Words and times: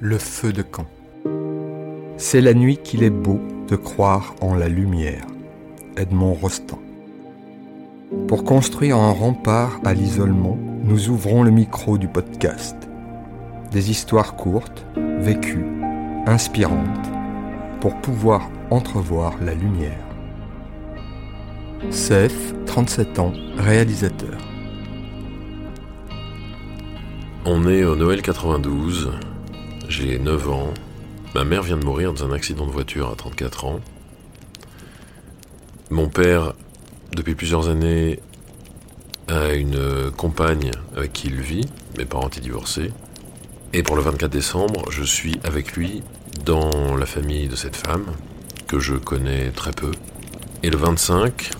le 0.00 0.18
feu 0.18 0.52
de 0.52 0.62
camp. 0.62 0.86
C'est 2.16 2.40
la 2.40 2.54
nuit 2.54 2.78
qu'il 2.78 3.02
est 3.02 3.10
beau 3.10 3.40
de 3.68 3.74
croire 3.74 4.34
en 4.40 4.54
la 4.54 4.68
lumière. 4.68 5.26
Edmond 5.96 6.34
Rostand. 6.34 6.78
Pour 8.28 8.44
construire 8.44 8.96
un 8.96 9.10
rempart 9.10 9.80
à 9.84 9.94
l'isolement, 9.94 10.56
nous 10.84 11.08
ouvrons 11.08 11.42
le 11.42 11.50
micro 11.50 11.98
du 11.98 12.06
podcast. 12.06 12.76
Des 13.72 13.90
histoires 13.90 14.36
courtes, 14.36 14.86
vécues, 15.18 15.66
inspirantes, 16.26 17.10
pour 17.80 17.96
pouvoir 17.96 18.48
entrevoir 18.70 19.34
la 19.42 19.54
lumière. 19.54 20.04
Sef, 21.90 22.54
37 22.66 23.18
ans, 23.18 23.32
réalisateur. 23.56 24.38
On 27.44 27.66
est 27.66 27.84
au 27.84 27.96
Noël 27.96 28.22
92, 28.22 29.10
j'ai 29.88 30.18
9 30.18 30.50
ans, 30.50 30.74
ma 31.34 31.44
mère 31.44 31.62
vient 31.62 31.78
de 31.78 31.84
mourir 31.84 32.12
dans 32.12 32.24
un 32.24 32.32
accident 32.32 32.66
de 32.66 32.70
voiture 32.70 33.10
à 33.10 33.16
34 33.16 33.64
ans. 33.64 33.80
Mon 35.90 36.08
père, 36.08 36.52
depuis 37.12 37.34
plusieurs 37.34 37.68
années, 37.68 38.20
a 39.28 39.54
une 39.54 40.10
compagne 40.16 40.70
avec 40.96 41.12
qui 41.12 41.28
il 41.28 41.40
vit, 41.40 41.68
mes 41.96 42.04
parents 42.04 42.28
étaient 42.28 42.40
divorcés. 42.40 42.92
Et 43.72 43.82
pour 43.82 43.96
le 43.96 44.02
24 44.02 44.30
décembre, 44.30 44.90
je 44.90 45.02
suis 45.02 45.38
avec 45.44 45.72
lui 45.72 46.02
dans 46.44 46.96
la 46.96 47.06
famille 47.06 47.48
de 47.48 47.56
cette 47.56 47.76
femme, 47.76 48.06
que 48.66 48.78
je 48.78 48.94
connais 48.94 49.50
très 49.50 49.72
peu. 49.72 49.92
Et 50.62 50.70
le 50.70 50.76
25, 50.76 51.50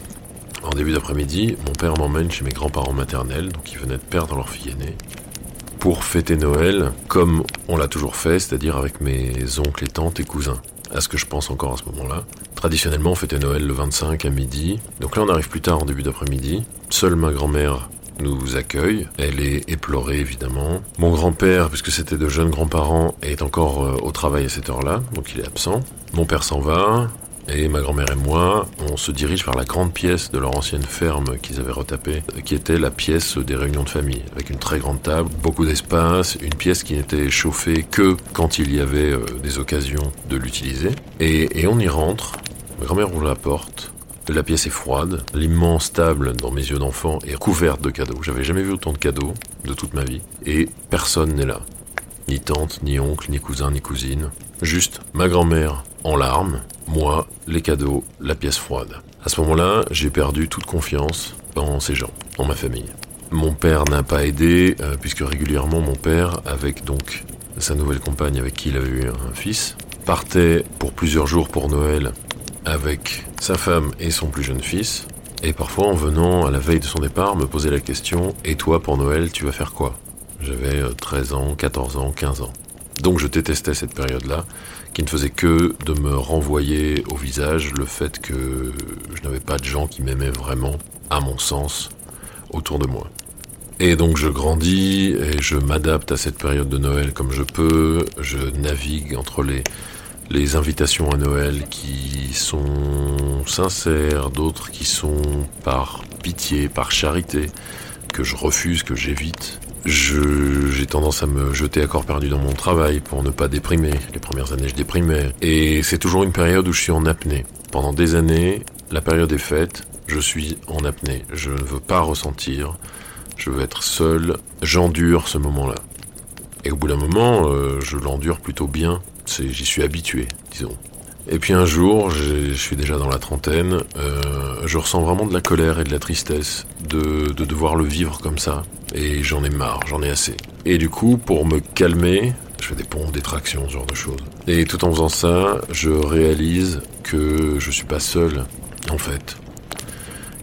en 0.65 0.71
début 0.71 0.93
d'après-midi, 0.93 1.57
mon 1.67 1.73
père 1.73 1.97
m'emmène 1.97 2.31
chez 2.31 2.45
mes 2.45 2.51
grands-parents 2.51 2.93
maternels, 2.93 3.51
donc 3.53 3.73
ils 3.73 3.79
venaient 3.79 3.97
de 3.97 4.03
perdre 4.03 4.37
leur 4.37 4.49
fille 4.49 4.73
aînée, 4.73 4.97
pour 5.79 6.05
fêter 6.05 6.37
Noël 6.37 6.93
comme 7.09 7.45
on 7.69 7.77
l'a 7.77 7.89
toujours 7.89 8.17
fait, 8.17 8.39
c'est-à-dire 8.39 8.77
avec 8.77 9.01
mes 9.01 9.33
oncles 9.59 9.85
et 9.85 9.89
tantes 9.89 10.21
et 10.21 10.25
cousins. 10.25 10.61
À 10.95 11.01
ce 11.01 11.09
que 11.09 11.19
je 11.19 11.27
pense 11.27 11.51
encore 11.51 11.75
à 11.75 11.77
ce 11.77 11.85
moment-là. 11.93 12.25
Traditionnellement, 12.55 13.11
on 13.11 13.15
fêtait 13.15 13.39
Noël 13.39 13.67
le 13.67 13.73
25 13.73 14.25
à 14.25 14.31
midi. 14.31 14.81
Donc 15.01 15.17
là, 15.17 15.23
on 15.23 15.29
arrive 15.29 15.49
plus 15.49 15.61
tard 15.61 15.83
en 15.83 15.85
début 15.85 16.03
d'après-midi. 16.03 16.65
Seule 16.89 17.15
ma 17.15 17.31
grand-mère 17.31 17.91
nous 18.21 18.57
accueille. 18.57 19.07
Elle 19.19 19.41
est 19.41 19.69
éplorée 19.71 20.19
évidemment. 20.19 20.83
Mon 20.99 21.11
grand-père, 21.11 21.69
puisque 21.69 21.91
c'était 21.91 22.17
de 22.17 22.29
jeunes 22.29 22.51
grands-parents, 22.51 23.15
est 23.23 23.43
encore 23.43 23.85
euh, 23.85 23.97
au 24.03 24.11
travail 24.11 24.47
à 24.47 24.49
cette 24.49 24.71
heure-là, 24.71 25.03
donc 25.15 25.33
il 25.35 25.41
est 25.41 25.47
absent. 25.47 25.81
Mon 26.15 26.25
père 26.25 26.43
s'en 26.43 26.59
va. 26.59 27.09
Et 27.51 27.69
ma 27.69 27.81
grand-mère 27.81 28.11
et 28.13 28.15
moi, 28.15 28.69
on 28.91 28.97
se 28.97 29.11
dirige 29.11 29.45
vers 29.45 29.55
la 29.55 29.65
grande 29.65 29.93
pièce 29.93 30.31
de 30.31 30.39
leur 30.39 30.57
ancienne 30.57 30.83
ferme 30.83 31.39
qu'ils 31.41 31.61
avaient 31.61 31.73
retapée, 31.73 32.23
qui 32.45 32.55
était 32.55 32.79
la 32.79 32.91
pièce 32.91 33.39
des 33.39 33.57
réunions 33.57 33.85
de 33.85 33.89
famille, 33.89 34.23
avec 34.33 34.51
une 34.51 34.59
très 34.59 34.79
grande 34.79 35.03
table, 35.03 35.31
beaucoup 35.43 35.65
d'espace, 35.65 36.37
une 36.43 36.55
pièce 36.55 36.83
qui 36.83 36.95
n'était 36.95 37.31
chauffée 37.31 37.85
que 37.91 38.17
quand 38.35 38.59
il 38.59 38.75
y 38.75 38.81
avait 38.81 39.13
euh, 39.13 39.25
des 39.43 39.59
occasions 39.59 40.13
de 40.29 40.37
l'utiliser. 40.37 40.91
Et, 41.21 41.61
et 41.61 41.67
on 41.67 41.79
y 41.79 41.89
rentre, 41.89 42.33
ma 42.81 42.85
grand-mère 42.87 43.15
ouvre 43.15 43.25
la 43.25 43.35
porte, 43.35 43.93
la 44.29 44.43
pièce 44.43 44.67
est 44.67 44.71
froide, 44.71 45.23
l'immense 45.33 45.91
table 45.93 46.37
dans 46.37 46.51
mes 46.51 46.61
yeux 46.61 46.79
d'enfant 46.79 47.19
est 47.27 47.39
couverte 47.39 47.81
de 47.81 47.89
cadeaux. 47.89 48.23
J'avais 48.23 48.45
jamais 48.45 48.63
vu 48.63 48.73
autant 48.73 48.93
de 48.93 48.99
cadeaux 48.99 49.33
de 49.65 49.73
toute 49.73 49.95
ma 49.95 50.05
vie, 50.05 50.21
et 50.45 50.69
personne 50.91 51.33
n'est 51.33 51.47
là. 51.47 51.61
Ni 52.29 52.41
tante, 52.41 52.83
ni 52.83 53.01
oncle, 53.01 53.31
ni 53.31 53.41
cousin, 53.41 53.71
ni 53.71 53.81
cousine. 53.81 54.29
Juste 54.61 55.01
ma 55.15 55.29
grand-mère 55.29 55.83
en 56.05 56.15
larmes, 56.15 56.61
moi, 56.89 57.27
les 57.47 57.61
cadeaux, 57.61 58.03
la 58.21 58.35
pièce 58.35 58.57
froide. 58.57 58.97
À 59.25 59.29
ce 59.29 59.41
moment-là, 59.43 59.85
j'ai 59.91 60.11
perdu 60.11 60.49
toute 60.49 60.65
confiance 60.65 61.35
dans 61.55 61.81
ces 61.81 61.95
gens, 61.95 62.11
dans 62.39 62.47
ma 62.47 62.55
famille. 62.55 62.91
Mon 63.31 63.53
père 63.53 63.85
n'a 63.85 64.03
pas 64.03 64.27
aidé, 64.27 64.75
euh, 64.81 64.97
puisque 64.99 65.21
régulièrement 65.21 65.81
mon 65.81 65.95
père, 65.95 66.41
avec 66.47 66.85
donc 66.85 67.25
sa 67.59 67.75
nouvelle 67.75 68.01
compagne 68.01 68.39
avec 68.39 68.55
qui 68.55 68.71
il 68.71 68.77
avait 68.77 68.89
eu 68.89 69.09
un 69.09 69.35
fils, 69.35 69.77
partait 70.07 70.65
pour 70.79 70.93
plusieurs 70.93 71.27
jours 71.27 71.49
pour 71.49 71.69
Noël 71.69 72.13
avec 72.65 73.25
sa 73.41 73.59
femme 73.59 73.91
et 74.01 74.11
son 74.11 74.29
plus 74.29 74.43
jeune 74.43 74.63
fils. 74.63 75.07
Et 75.43 75.53
parfois, 75.53 75.89
en 75.89 75.95
venant 75.95 76.47
à 76.47 76.51
la 76.51 76.59
veille 76.59 76.81
de 76.81 76.85
son 76.85 77.01
départ, 77.01 77.37
me 77.37 77.47
posait 77.47 77.71
la 77.71 77.81
question 77.81 78.35
Et 78.45 78.57
toi, 78.57 78.83
pour 78.83 78.97
Noël, 78.97 79.31
tu 79.31 79.45
vas 79.45 79.53
faire 79.53 79.73
quoi? 79.73 79.95
J'avais 80.41 80.83
13 80.97 81.33
euh, 81.33 81.37
ans, 81.37 81.55
14 81.55 81.97
ans, 81.97 82.13
15 82.13 82.43
ans. 82.43 82.53
Donc 83.03 83.19
je 83.19 83.27
détestais 83.27 83.75
cette 83.75 83.95
période-là, 83.95 84.45
qui 84.99 85.05
ne 85.05 85.09
faisait 85.09 85.31
que 85.31 85.77
de 85.87 86.01
me 86.01 86.17
renvoyer 86.17 87.05
au 87.09 87.15
visage 87.15 87.73
le 87.73 87.85
fait 87.85 88.19
que 88.19 88.73
je 89.15 89.23
n'avais 89.23 89.39
pas 89.39 89.57
de 89.57 89.63
gens 89.63 89.87
qui 89.87 90.03
m'aimaient 90.03 90.33
vraiment, 90.33 90.75
à 91.09 91.21
mon 91.21 91.39
sens, 91.39 91.91
autour 92.51 92.81
de 92.81 92.89
moi. 92.89 93.09
Et 93.79 93.95
donc 93.95 94.17
je 94.17 94.27
grandis 94.27 95.13
et 95.13 95.41
je 95.41 95.55
m'adapte 95.55 96.11
à 96.11 96.17
cette 96.17 96.37
période 96.37 96.69
de 96.69 96.79
Noël 96.79 97.13
comme 97.13 97.31
je 97.31 97.45
peux, 97.45 98.07
je 98.21 98.39
navigue 98.59 99.15
entre 99.17 99.45
les, 99.45 99.63
les 100.31 100.57
invitations 100.57 101.13
à 101.13 101.17
Noël 101.17 101.69
qui 101.71 102.35
sont 102.35 103.47
sincères, 103.47 104.31
d'autres 104.31 104.73
qui 104.73 104.85
sont 104.85 105.23
par 105.63 106.03
pitié, 106.25 106.69
par 106.69 106.91
charité, 106.91 107.47
que 108.13 108.25
je 108.25 108.37
refuse, 108.37 108.83
que 108.83 108.95
j'évite. 108.95 109.61
J'ai 109.85 110.87
tendance 110.87 111.23
à 111.23 111.27
me 111.27 111.55
jeter 111.55 111.83
à 111.83 111.87
corps 111.87 112.05
perdu 112.05 112.29
dans 112.29 112.39
mon 112.39 112.53
travail 112.53 113.01
pour 113.01 113.23
ne 113.23 113.31
pas 113.31 113.49
déprimer. 113.49 113.93
Les 114.13 114.21
premières 114.21 114.53
années, 114.53 114.69
je 114.69 114.75
déprimais. 114.75 115.33
Et 115.41 115.83
c'est 115.83 115.99
toujours 115.99 116.25
une 116.25 116.33
période 116.33 116.67
où 116.69 116.73
je 116.73 116.81
suis 116.81 116.93
en 116.93 117.07
apnée. 117.07 117.47
Pendant 117.73 117.93
des 117.93 118.15
années, 118.15 118.63
la 118.91 119.01
période 119.01 119.33
est 119.33 119.39
faite, 119.39 119.85
je 120.07 120.19
suis 120.21 120.59
en 120.67 120.85
apnée. 120.85 121.25
Je 121.33 121.51
ne 121.51 121.63
veux 121.63 121.81
pas 121.81 122.01
ressentir, 122.01 122.77
je 123.37 123.51
veux 123.51 123.63
être 123.63 123.83
seul, 123.83 124.37
j'endure 124.63 125.29
ce 125.29 125.39
moment-là. 125.39 125.77
Et 126.65 126.71
au 126.71 126.77
bout 126.77 126.89
d'un 126.89 126.97
moment, 126.97 127.49
euh, 127.49 127.81
je 127.81 127.97
l'endure 127.97 128.41
plutôt 128.41 128.67
bien. 128.67 129.01
J'y 129.27 129.65
suis 129.65 129.83
habitué, 129.83 130.27
disons. 130.51 130.77
Et 131.31 131.39
puis 131.39 131.53
un 131.53 131.67
jour, 131.67 132.11
je 132.11 132.53
suis 132.55 132.75
déjà 132.75 132.97
dans 132.97 133.09
la 133.09 133.19
trentaine, 133.19 133.83
euh, 133.99 134.63
je 134.65 134.79
ressens 134.79 135.03
vraiment 135.03 135.27
de 135.27 135.35
la 135.35 135.43
colère 135.43 135.79
et 135.79 135.85
de 135.85 135.91
la 135.91 135.99
tristesse 135.99 136.67
de, 136.89 137.33
de 137.33 137.45
devoir 137.45 137.77
le 137.77 137.85
vivre 137.85 138.19
comme 138.21 138.39
ça. 138.39 138.63
Et 138.95 139.23
j'en 139.23 139.45
ai 139.45 139.51
marre, 139.51 139.81
j'en 139.87 140.03
ai 140.03 140.09
assez. 140.09 140.37
Et 140.65 140.79
du 140.79 140.89
coup, 140.89 141.19
pour 141.19 141.45
me 141.45 141.61
calmer, 141.61 142.33
je 142.61 142.69
fais 142.69 142.75
des 142.75 142.85
pompes, 142.85 143.13
des 143.13 143.21
tractions, 143.21 143.69
ce 143.69 143.75
genre 143.75 143.87
de 143.87 143.95
choses. 143.95 144.21
Et 144.47 144.65
tout 144.65 144.83
en 144.87 144.91
faisant 144.91 145.11
ça, 145.11 145.61
je 145.71 145.91
réalise 145.91 146.81
que 147.03 147.59
je 147.59 147.71
suis 147.71 147.85
pas 147.85 148.01
seul, 148.01 148.45
en 148.91 148.99
fait. 148.99 149.37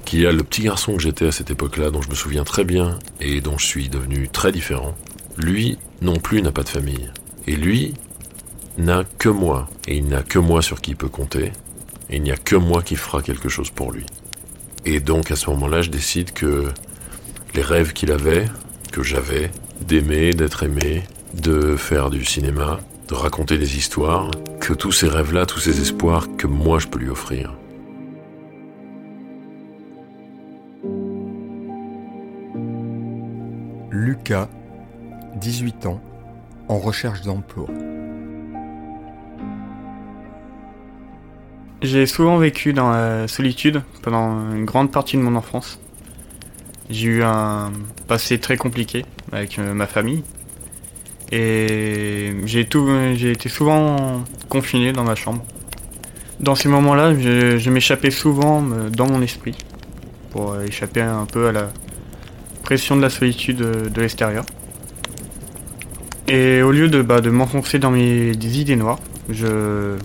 Qu'il 0.05 0.21
y 0.21 0.27
a 0.27 0.31
le 0.31 0.43
petit 0.43 0.61
garçon 0.61 0.95
que 0.95 1.01
j'étais 1.01 1.25
à 1.25 1.31
cette 1.31 1.49
époque-là, 1.49 1.89
dont 1.89 2.03
je 2.03 2.09
me 2.09 2.15
souviens 2.15 2.43
très 2.43 2.63
bien, 2.63 2.99
et 3.19 3.41
dont 3.41 3.57
je 3.57 3.65
suis 3.65 3.89
devenu 3.89 4.29
très 4.29 4.51
différent. 4.51 4.95
Lui, 5.35 5.79
non 6.01 6.17
plus, 6.17 6.43
n'a 6.43 6.51
pas 6.51 6.63
de 6.63 6.69
famille. 6.69 7.09
Et 7.47 7.55
lui, 7.55 7.95
n'a 8.77 9.03
que 9.17 9.29
moi, 9.29 9.67
et 9.87 9.97
il 9.97 10.07
n'a 10.07 10.21
que 10.21 10.39
moi 10.39 10.61
sur 10.61 10.81
qui 10.81 10.91
il 10.91 10.97
peut 10.97 11.09
compter, 11.09 11.51
et 12.09 12.17
il 12.17 12.23
n'y 12.23 12.31
a 12.31 12.37
que 12.37 12.55
moi 12.55 12.81
qui 12.81 12.95
fera 12.95 13.21
quelque 13.21 13.49
chose 13.49 13.69
pour 13.69 13.91
lui. 13.91 14.05
Et 14.85 14.99
donc 14.99 15.31
à 15.31 15.35
ce 15.35 15.49
moment-là, 15.51 15.81
je 15.81 15.89
décide 15.89 16.31
que 16.31 16.65
les 17.53 17.61
rêves 17.61 17.93
qu'il 17.93 18.11
avait, 18.11 18.45
que 18.91 19.01
j'avais, 19.01 19.51
d'aimer, 19.81 20.33
d'être 20.33 20.63
aimé, 20.63 21.03
de 21.33 21.75
faire 21.75 22.09
du 22.09 22.23
cinéma, 22.23 22.79
de 23.07 23.13
raconter 23.13 23.57
des 23.57 23.77
histoires, 23.77 24.29
que 24.59 24.73
tous 24.73 24.91
ces 24.91 25.07
rêves-là, 25.07 25.45
tous 25.45 25.59
ces 25.59 25.81
espoirs, 25.81 26.27
que 26.37 26.47
moi 26.47 26.79
je 26.79 26.87
peux 26.87 26.99
lui 26.99 27.09
offrir. 27.09 27.55
Lucas, 33.91 34.49
18 35.35 35.85
ans, 35.85 36.01
en 36.67 36.79
recherche 36.79 37.21
d'emploi. 37.21 37.67
J'ai 41.81 42.05
souvent 42.05 42.37
vécu 42.37 42.71
dans 42.73 42.89
la 42.89 43.27
solitude 43.27 43.81
pendant 44.01 44.51
une 44.53 44.65
grande 44.65 44.91
partie 44.91 45.17
de 45.17 45.21
mon 45.21 45.35
enfance. 45.35 45.79
J'ai 46.89 47.07
eu 47.07 47.23
un 47.23 47.71
passé 48.07 48.39
très 48.39 48.55
compliqué 48.55 49.05
avec 49.31 49.59
euh, 49.59 49.73
ma 49.73 49.85
famille. 49.85 50.23
Et 51.31 52.33
j'ai 52.45 52.61
été 52.61 53.49
souvent 53.49 54.23
confiné 54.47 54.93
dans 54.93 55.03
ma 55.03 55.15
chambre. 55.15 55.43
Dans 56.39 56.55
ces 56.55 56.69
moments-là, 56.69 57.13
je, 57.19 57.69
m'échappais 57.69 58.11
souvent 58.11 58.63
euh, 58.63 58.89
dans 58.89 59.07
mon 59.07 59.21
esprit 59.21 59.57
pour 60.31 60.53
euh, 60.53 60.65
échapper 60.65 61.01
un 61.01 61.25
peu 61.25 61.47
à 61.47 61.51
la 61.51 61.71
pression 62.63 62.95
de 62.95 63.01
la 63.01 63.09
solitude 63.09 63.57
de 63.57 64.01
l'extérieur. 64.01 64.45
Et 66.27 66.61
au 66.61 66.71
lieu 66.71 66.87
de, 66.87 67.01
bah, 67.01 67.21
de 67.21 67.29
m'enfoncer 67.29 67.79
dans 67.79 67.91
mes 67.91 68.31
idées 68.31 68.75
noires, 68.75 68.99
je, 69.29 69.97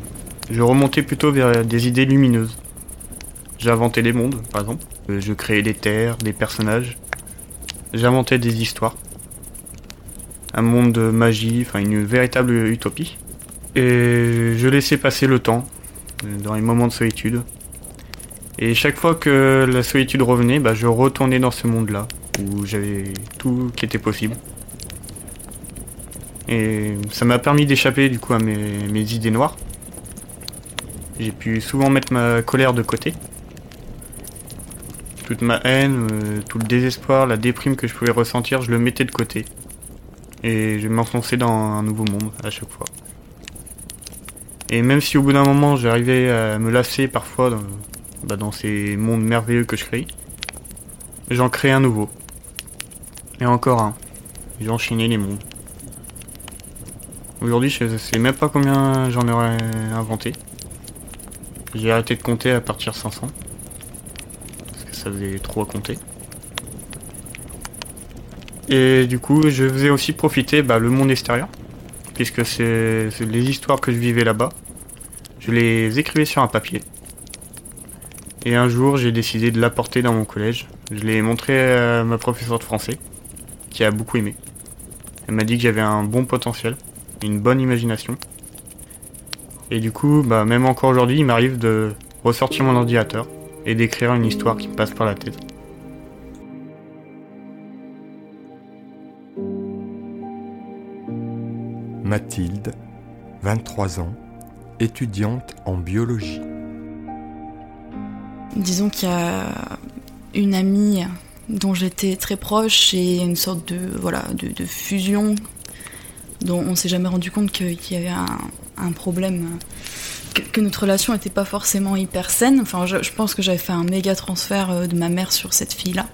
je 0.51 0.63
remontais 0.63 1.03
plutôt 1.03 1.31
vers 1.31 1.65
des 1.65 1.87
idées 1.87 2.05
lumineuses. 2.05 2.57
J'inventais 3.59 4.03
des 4.03 4.13
mondes, 4.13 4.37
par 4.51 4.63
exemple. 4.63 4.85
Euh, 5.11 5.21
je 5.21 5.33
créais 5.33 5.63
des 5.63 5.75
terres, 5.75 6.17
des 6.17 6.33
personnages. 6.33 6.99
J'inventais 7.93 8.39
des 8.39 8.61
histoires. 8.61 8.97
Un 10.55 10.63
monde 10.63 10.93
de 10.93 11.03
magie, 11.03 11.65
enfin 11.67 11.79
une 11.79 12.03
véritable 12.03 12.53
utopie. 12.67 13.19
Et 13.77 14.55
je 14.57 14.69
laissais 14.69 14.97
passer 14.97 15.27
le 15.27 15.39
temps, 15.39 15.67
euh, 16.25 16.39
dans 16.43 16.55
les 16.55 16.63
moments 16.63 16.89
de 16.89 16.93
solitude. 16.93 17.43
Et 18.59 18.75
chaque 18.75 18.97
fois 18.97 19.15
que 19.15 19.67
la 19.71 19.83
solitude 19.83 20.23
revenait, 20.23 20.59
bah, 20.59 20.75
je 20.75 20.87
retournais 20.87 21.39
dans 21.39 21.51
ce 21.51 21.67
monde-là, 21.67 22.09
où 22.41 22.67
j'avais 22.67 23.13
tout 23.39 23.71
qui 23.77 23.85
était 23.85 23.99
possible. 23.99 24.35
Et 26.49 26.95
ça 27.11 27.25
m'a 27.25 27.39
permis 27.39 27.67
d'échapper 27.67 28.09
du 28.09 28.19
coup 28.19 28.33
à 28.33 28.39
mes, 28.39 28.57
mes 28.91 29.13
idées 29.13 29.31
noires. 29.31 29.57
J'ai 31.21 31.33
pu 31.33 31.61
souvent 31.61 31.91
mettre 31.91 32.15
ma 32.15 32.41
colère 32.41 32.73
de 32.73 32.81
côté. 32.81 33.13
Toute 35.27 35.43
ma 35.43 35.61
haine, 35.65 36.09
euh, 36.11 36.41
tout 36.49 36.59
le 36.59 36.65
désespoir, 36.65 37.27
la 37.27 37.37
déprime 37.37 37.77
que 37.77 37.87
je 37.87 37.93
pouvais 37.93 38.11
ressentir, 38.11 38.63
je 38.63 38.71
le 38.71 38.79
mettais 38.79 39.05
de 39.05 39.11
côté. 39.11 39.45
Et 40.43 40.81
je 40.81 40.89
m'enfonçais 40.89 41.37
dans 41.37 41.53
un 41.53 41.83
nouveau 41.83 42.05
monde 42.05 42.31
à 42.43 42.49
chaque 42.49 42.71
fois. 42.71 42.87
Et 44.71 44.81
même 44.81 45.03
si 45.03 45.19
au 45.19 45.23
bout 45.23 45.35
d'un 45.35 45.45
moment 45.45 45.77
j'arrivais 45.77 46.31
à 46.31 46.59
me 46.59 46.71
lasser 46.71 47.07
parfois 47.07 47.51
dans, 47.51 48.37
bah, 48.39 48.51
ces 48.53 48.97
mondes 48.97 49.23
merveilleux 49.23 49.65
que 49.65 49.77
je 49.77 49.85
crée, 49.85 50.07
j'en 51.31 51.51
crée 51.51 51.71
un 51.71 51.81
nouveau. 51.81 52.09
Et 53.43 53.47
encore 53.47 53.83
un. 53.83 53.95
J'ai 54.59 54.71
enchaîné 54.71 55.07
les 55.07 55.19
mondes. 55.19 55.43
Aujourd'hui, 57.43 57.69
je 57.69 57.99
sais 57.99 58.19
même 58.19 58.35
pas 58.35 58.49
combien 58.49 59.11
j'en 59.11 59.29
aurais 59.29 59.59
inventé. 59.93 60.33
J'ai 61.75 61.91
arrêté 61.93 62.17
de 62.17 62.23
compter 62.23 62.51
à 62.51 62.61
partir 62.61 62.93
de 62.93 62.99
500. 62.99 63.29
Parce 64.67 64.85
que 64.85 64.97
ça 64.97 65.11
faisait 65.11 65.39
trop 65.39 65.63
à 65.63 65.67
compter. 65.67 65.99
Et 68.69 69.07
du 69.07 69.19
coup, 69.19 69.49
je 69.49 69.69
faisais 69.69 69.91
aussi 69.91 70.13
profiter 70.13 70.63
bah, 70.63 70.79
le 70.79 70.91
monde 70.91 71.11
extérieur. 71.11 71.49
Puisque 72.15 72.45
c'est 72.45 73.09
les 73.21 73.51
histoires 73.51 73.81
que 73.81 73.93
je 73.93 73.99
vivais 73.99 74.25
là-bas. 74.25 74.51
Je 75.39 75.53
les 75.53 75.99
écrivais 75.99 76.25
sur 76.25 76.43
un 76.43 76.49
papier. 76.49 76.83
Et 78.45 78.57
un 78.57 78.69
jour, 78.69 78.97
j'ai 78.97 79.13
décidé 79.13 79.51
de 79.51 79.61
l'apporter 79.61 80.03
dans 80.03 80.13
mon 80.13 80.25
collège. 80.25 80.69
Je 80.91 81.05
l'ai 81.05 81.21
montré 81.23 81.73
à 81.73 82.05
ma 82.05 82.19
professeure 82.19 82.59
de 82.59 82.65
français, 82.65 82.99
qui 83.71 83.85
a 83.85 83.91
beaucoup 83.91 84.17
aimé. 84.17 84.35
Elle 85.29 85.35
m'a 85.35 85.45
dit 85.45 85.57
que 85.57 85.63
j'avais 85.63 85.81
un 85.81 86.03
bon 86.05 86.25
potentiel, 86.25 86.77
une 87.23 87.39
bonne 87.39 87.61
imagination. 87.61 88.17
Et 89.71 89.79
du 89.79 89.93
coup, 89.93 90.23
bah, 90.27 90.45
même 90.45 90.67
encore 90.67 90.91
aujourd'hui, 90.91 91.19
il 91.19 91.25
m'arrive 91.25 91.59
de 91.59 91.93
ressortir 92.25 92.65
mon 92.65 92.75
ordinateur 92.75 93.29
et 93.65 93.75
d'écrire 93.75 94.13
une 94.15 94.25
histoire 94.25 94.57
qui 94.57 94.69
me 94.69 94.75
passe 94.75 94.91
par 94.91 95.07
la 95.07 95.15
tête. 95.15 95.39
Mathilde, 102.03 102.73
23 103.43 104.01
ans, 104.01 104.13
étudiante 104.81 105.55
en 105.65 105.77
biologie. 105.77 106.41
Disons 108.57 108.91
qu'il 108.91 109.09
y 109.09 109.13
a 109.13 109.47
une 110.35 110.55
amie 110.55 111.05
dont 111.49 111.75
j'étais 111.75 112.17
très 112.17 112.37
proche 112.37 112.93
et 112.95 113.19
une 113.19 113.37
sorte 113.37 113.73
de, 113.73 113.79
voilà, 113.97 114.25
de, 114.35 114.65
fusion 114.65 115.37
dont 116.41 116.59
on 116.59 116.75
s'est 116.75 116.89
jamais 116.89 117.09
rendu 117.09 117.31
compte 117.31 117.53
qu'il 117.53 117.93
y 117.93 117.97
avait 117.97 118.09
un, 118.09 118.27
problème, 118.93 119.59
que, 120.53 120.61
notre 120.61 120.83
relation 120.83 121.13
n'était 121.13 121.31
pas 121.31 121.45
forcément 121.45 121.97
hyper 121.97 122.31
saine. 122.31 122.61
Enfin, 122.61 122.87
je, 122.87 123.11
pense 123.13 123.35
que 123.35 123.43
j'avais 123.43 123.59
fait 123.59 123.73
un 123.73 123.85
méga 123.85 124.15
transfert 124.15 124.71
euh, 124.71 124.87
de 124.87 124.97
ma 124.97 125.09
mère 125.09 125.33
sur 125.33 125.53
cette 125.53 125.73
fille-là, 125.73 126.07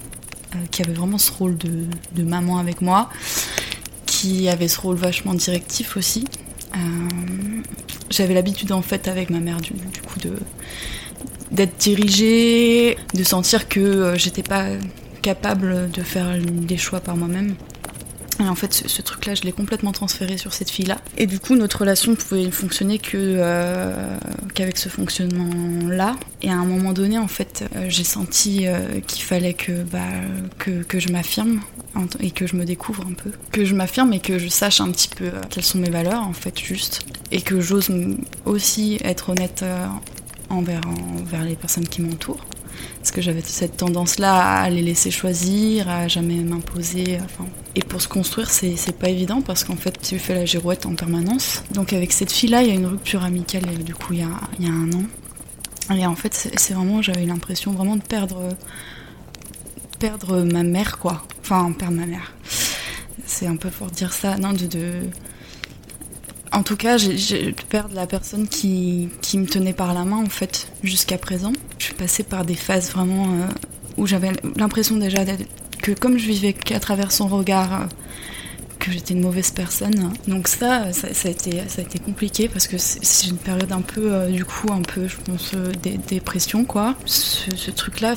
euh, 0.54 0.58
qui 0.70 0.82
avait 0.82 0.92
vraiment 0.92 1.18
ce 1.18 1.32
rôle 1.32 1.56
de, 1.56 2.22
maman 2.22 2.58
avec 2.58 2.80
moi, 2.80 3.10
qui 4.06 4.48
avait 4.48 4.68
ce 4.68 4.80
rôle 4.80 4.96
vachement 4.96 5.34
directif 5.34 5.96
aussi. 5.96 6.24
Euh, 6.74 6.78
j'avais 8.10 8.34
l'habitude 8.34 8.72
en 8.72 8.82
fait 8.82 9.08
avec 9.08 9.30
ma 9.30 9.40
mère 9.40 9.60
du 9.60 9.72
coup 9.72 10.18
de 10.20 10.34
d'être 11.50 11.76
dirigée, 11.78 12.96
de 13.14 13.24
sentir 13.24 13.68
que 13.68 13.80
euh, 13.80 14.16
j'étais 14.16 14.42
pas 14.42 14.66
capable 15.22 15.90
de 15.90 16.02
faire 16.02 16.36
des 16.40 16.76
choix 16.76 17.00
par 17.00 17.16
moi-même. 17.16 17.54
Et 18.40 18.48
en 18.48 18.54
fait, 18.54 18.72
ce, 18.72 19.02
truc-là, 19.02 19.34
je 19.34 19.42
l'ai 19.42 19.52
complètement 19.52 19.92
transféré 19.92 20.36
sur 20.36 20.52
cette 20.52 20.70
fille-là. 20.70 20.98
Et 21.16 21.26
du 21.26 21.38
coup, 21.38 21.56
notre 21.56 21.80
relation 21.80 22.14
pouvait 22.14 22.50
fonctionner 22.50 23.00
euh, 23.14 24.18
qu'avec 24.54 24.76
ce 24.76 24.88
fonctionnement-là. 24.88 26.16
Et 26.42 26.50
à 26.50 26.54
un 26.54 26.66
moment 26.66 26.92
donné, 26.92 27.18
en 27.18 27.28
fait, 27.28 27.64
euh, 27.74 27.86
j'ai 27.88 28.04
senti 28.04 28.66
qu'il 29.06 29.22
fallait 29.22 29.54
que, 29.54 29.82
bah, 29.82 30.00
que 30.58 30.98
je 30.98 31.08
m'affirme 31.10 31.60
et 32.20 32.30
que 32.30 32.46
je 32.46 32.56
me 32.56 32.64
découvre 32.64 33.04
un 33.06 33.14
peu. 33.14 33.30
Que 33.52 33.64
je 33.64 33.74
m'affirme 33.74 34.12
et 34.12 34.20
que 34.20 34.38
je 34.38 34.48
sache 34.48 34.80
un 34.80 34.90
petit 34.90 35.08
peu 35.08 35.30
quelles 35.48 35.64
sont 35.64 35.78
mes 35.78 35.90
valeurs, 35.90 36.22
en 36.22 36.34
fait, 36.34 36.58
juste. 36.58 37.06
Et 37.32 37.40
que 37.40 37.60
j'ose 37.60 37.90
aussi 38.44 38.98
être 39.02 39.30
honnête 39.30 39.64
envers, 40.50 40.82
envers 41.18 41.44
les 41.44 41.56
personnes 41.56 41.88
qui 41.88 42.02
m'entourent. 42.02 42.44
Parce 43.06 43.14
que 43.14 43.22
j'avais 43.22 43.42
cette 43.42 43.76
tendance-là 43.76 44.62
à 44.62 44.68
les 44.68 44.82
laisser 44.82 45.12
choisir, 45.12 45.88
à 45.88 46.08
jamais 46.08 46.38
m'imposer. 46.38 47.20
Et 47.76 47.80
pour 47.80 48.02
se 48.02 48.08
construire, 48.08 48.50
c'est, 48.50 48.98
pas 48.98 49.08
évident 49.08 49.42
parce 49.42 49.62
qu'en 49.62 49.76
fait, 49.76 49.96
tu 50.02 50.18
fais 50.18 50.34
la 50.34 50.44
girouette 50.44 50.86
en 50.86 50.96
permanence. 50.96 51.62
Donc 51.70 51.92
avec 51.92 52.10
cette 52.10 52.32
fille-là, 52.32 52.64
il 52.64 52.68
y 52.68 52.72
a 52.72 52.74
une 52.74 52.86
rupture 52.86 53.22
amicale, 53.22 53.62
du 53.84 53.94
coup, 53.94 54.14
il 54.14 54.18
y 54.18 54.22
a, 54.22 54.68
un 54.68 54.90
an. 54.92 55.04
Et 55.96 56.04
en 56.04 56.16
fait, 56.16 56.34
c'est, 56.34 56.74
vraiment, 56.74 57.00
j'avais 57.00 57.26
l'impression 57.26 57.70
vraiment 57.70 57.94
de 57.94 58.02
perdre, 58.02 58.48
perdre 60.00 60.42
ma 60.42 60.64
mère, 60.64 60.98
quoi. 60.98 61.22
Enfin, 61.42 61.70
perdre 61.78 61.94
ma 61.94 62.06
mère. 62.06 62.34
C'est 63.24 63.46
un 63.46 63.54
peu 63.54 63.70
pour 63.70 63.86
dire 63.86 64.12
ça, 64.12 64.36
non, 64.36 64.52
de, 64.52 64.66
de 64.66 64.90
en 66.56 66.62
tout 66.62 66.76
cas, 66.76 66.96
j'ai 66.96 67.52
perdu 67.68 67.94
la 67.94 68.06
personne 68.06 68.48
qui, 68.48 69.10
me 69.34 69.46
tenait 69.46 69.74
par 69.74 69.92
la 69.94 70.04
main, 70.04 70.24
en 70.24 70.28
fait, 70.28 70.72
jusqu'à 70.82 71.18
présent. 71.18 71.52
Je 71.86 71.92
suis 71.92 71.98
passée 71.98 72.24
par 72.24 72.44
des 72.44 72.56
phases 72.56 72.90
vraiment 72.90 73.26
euh, 73.26 73.46
où 73.96 74.08
j'avais 74.08 74.32
l'impression 74.56 74.96
déjà 74.96 75.24
que 75.80 75.92
comme 75.92 76.18
je 76.18 76.26
vivais 76.26 76.52
qu'à 76.52 76.80
travers 76.80 77.12
son 77.12 77.28
regard, 77.28 77.82
euh, 77.82 77.84
que 78.80 78.90
j'étais 78.90 79.14
une 79.14 79.20
mauvaise 79.20 79.52
personne. 79.52 80.12
Donc 80.26 80.48
ça, 80.48 80.92
ça, 80.92 81.06
a, 81.06 81.30
été, 81.30 81.62
compliqué 82.04 82.48
parce 82.48 82.66
que 82.66 82.76
c'est 82.76 83.28
une 83.28 83.36
période 83.36 83.70
un 83.70 83.82
peu, 83.82 84.12
euh, 84.12 84.30
du 84.32 84.44
coup, 84.44 84.72
un 84.72 84.82
peu, 84.82 85.06
je 85.06 85.14
pense, 85.18 85.52
des 85.80 85.96
dépression, 85.96 86.64
quoi. 86.64 86.96
Ce, 87.04 87.70
truc-là 87.70 88.16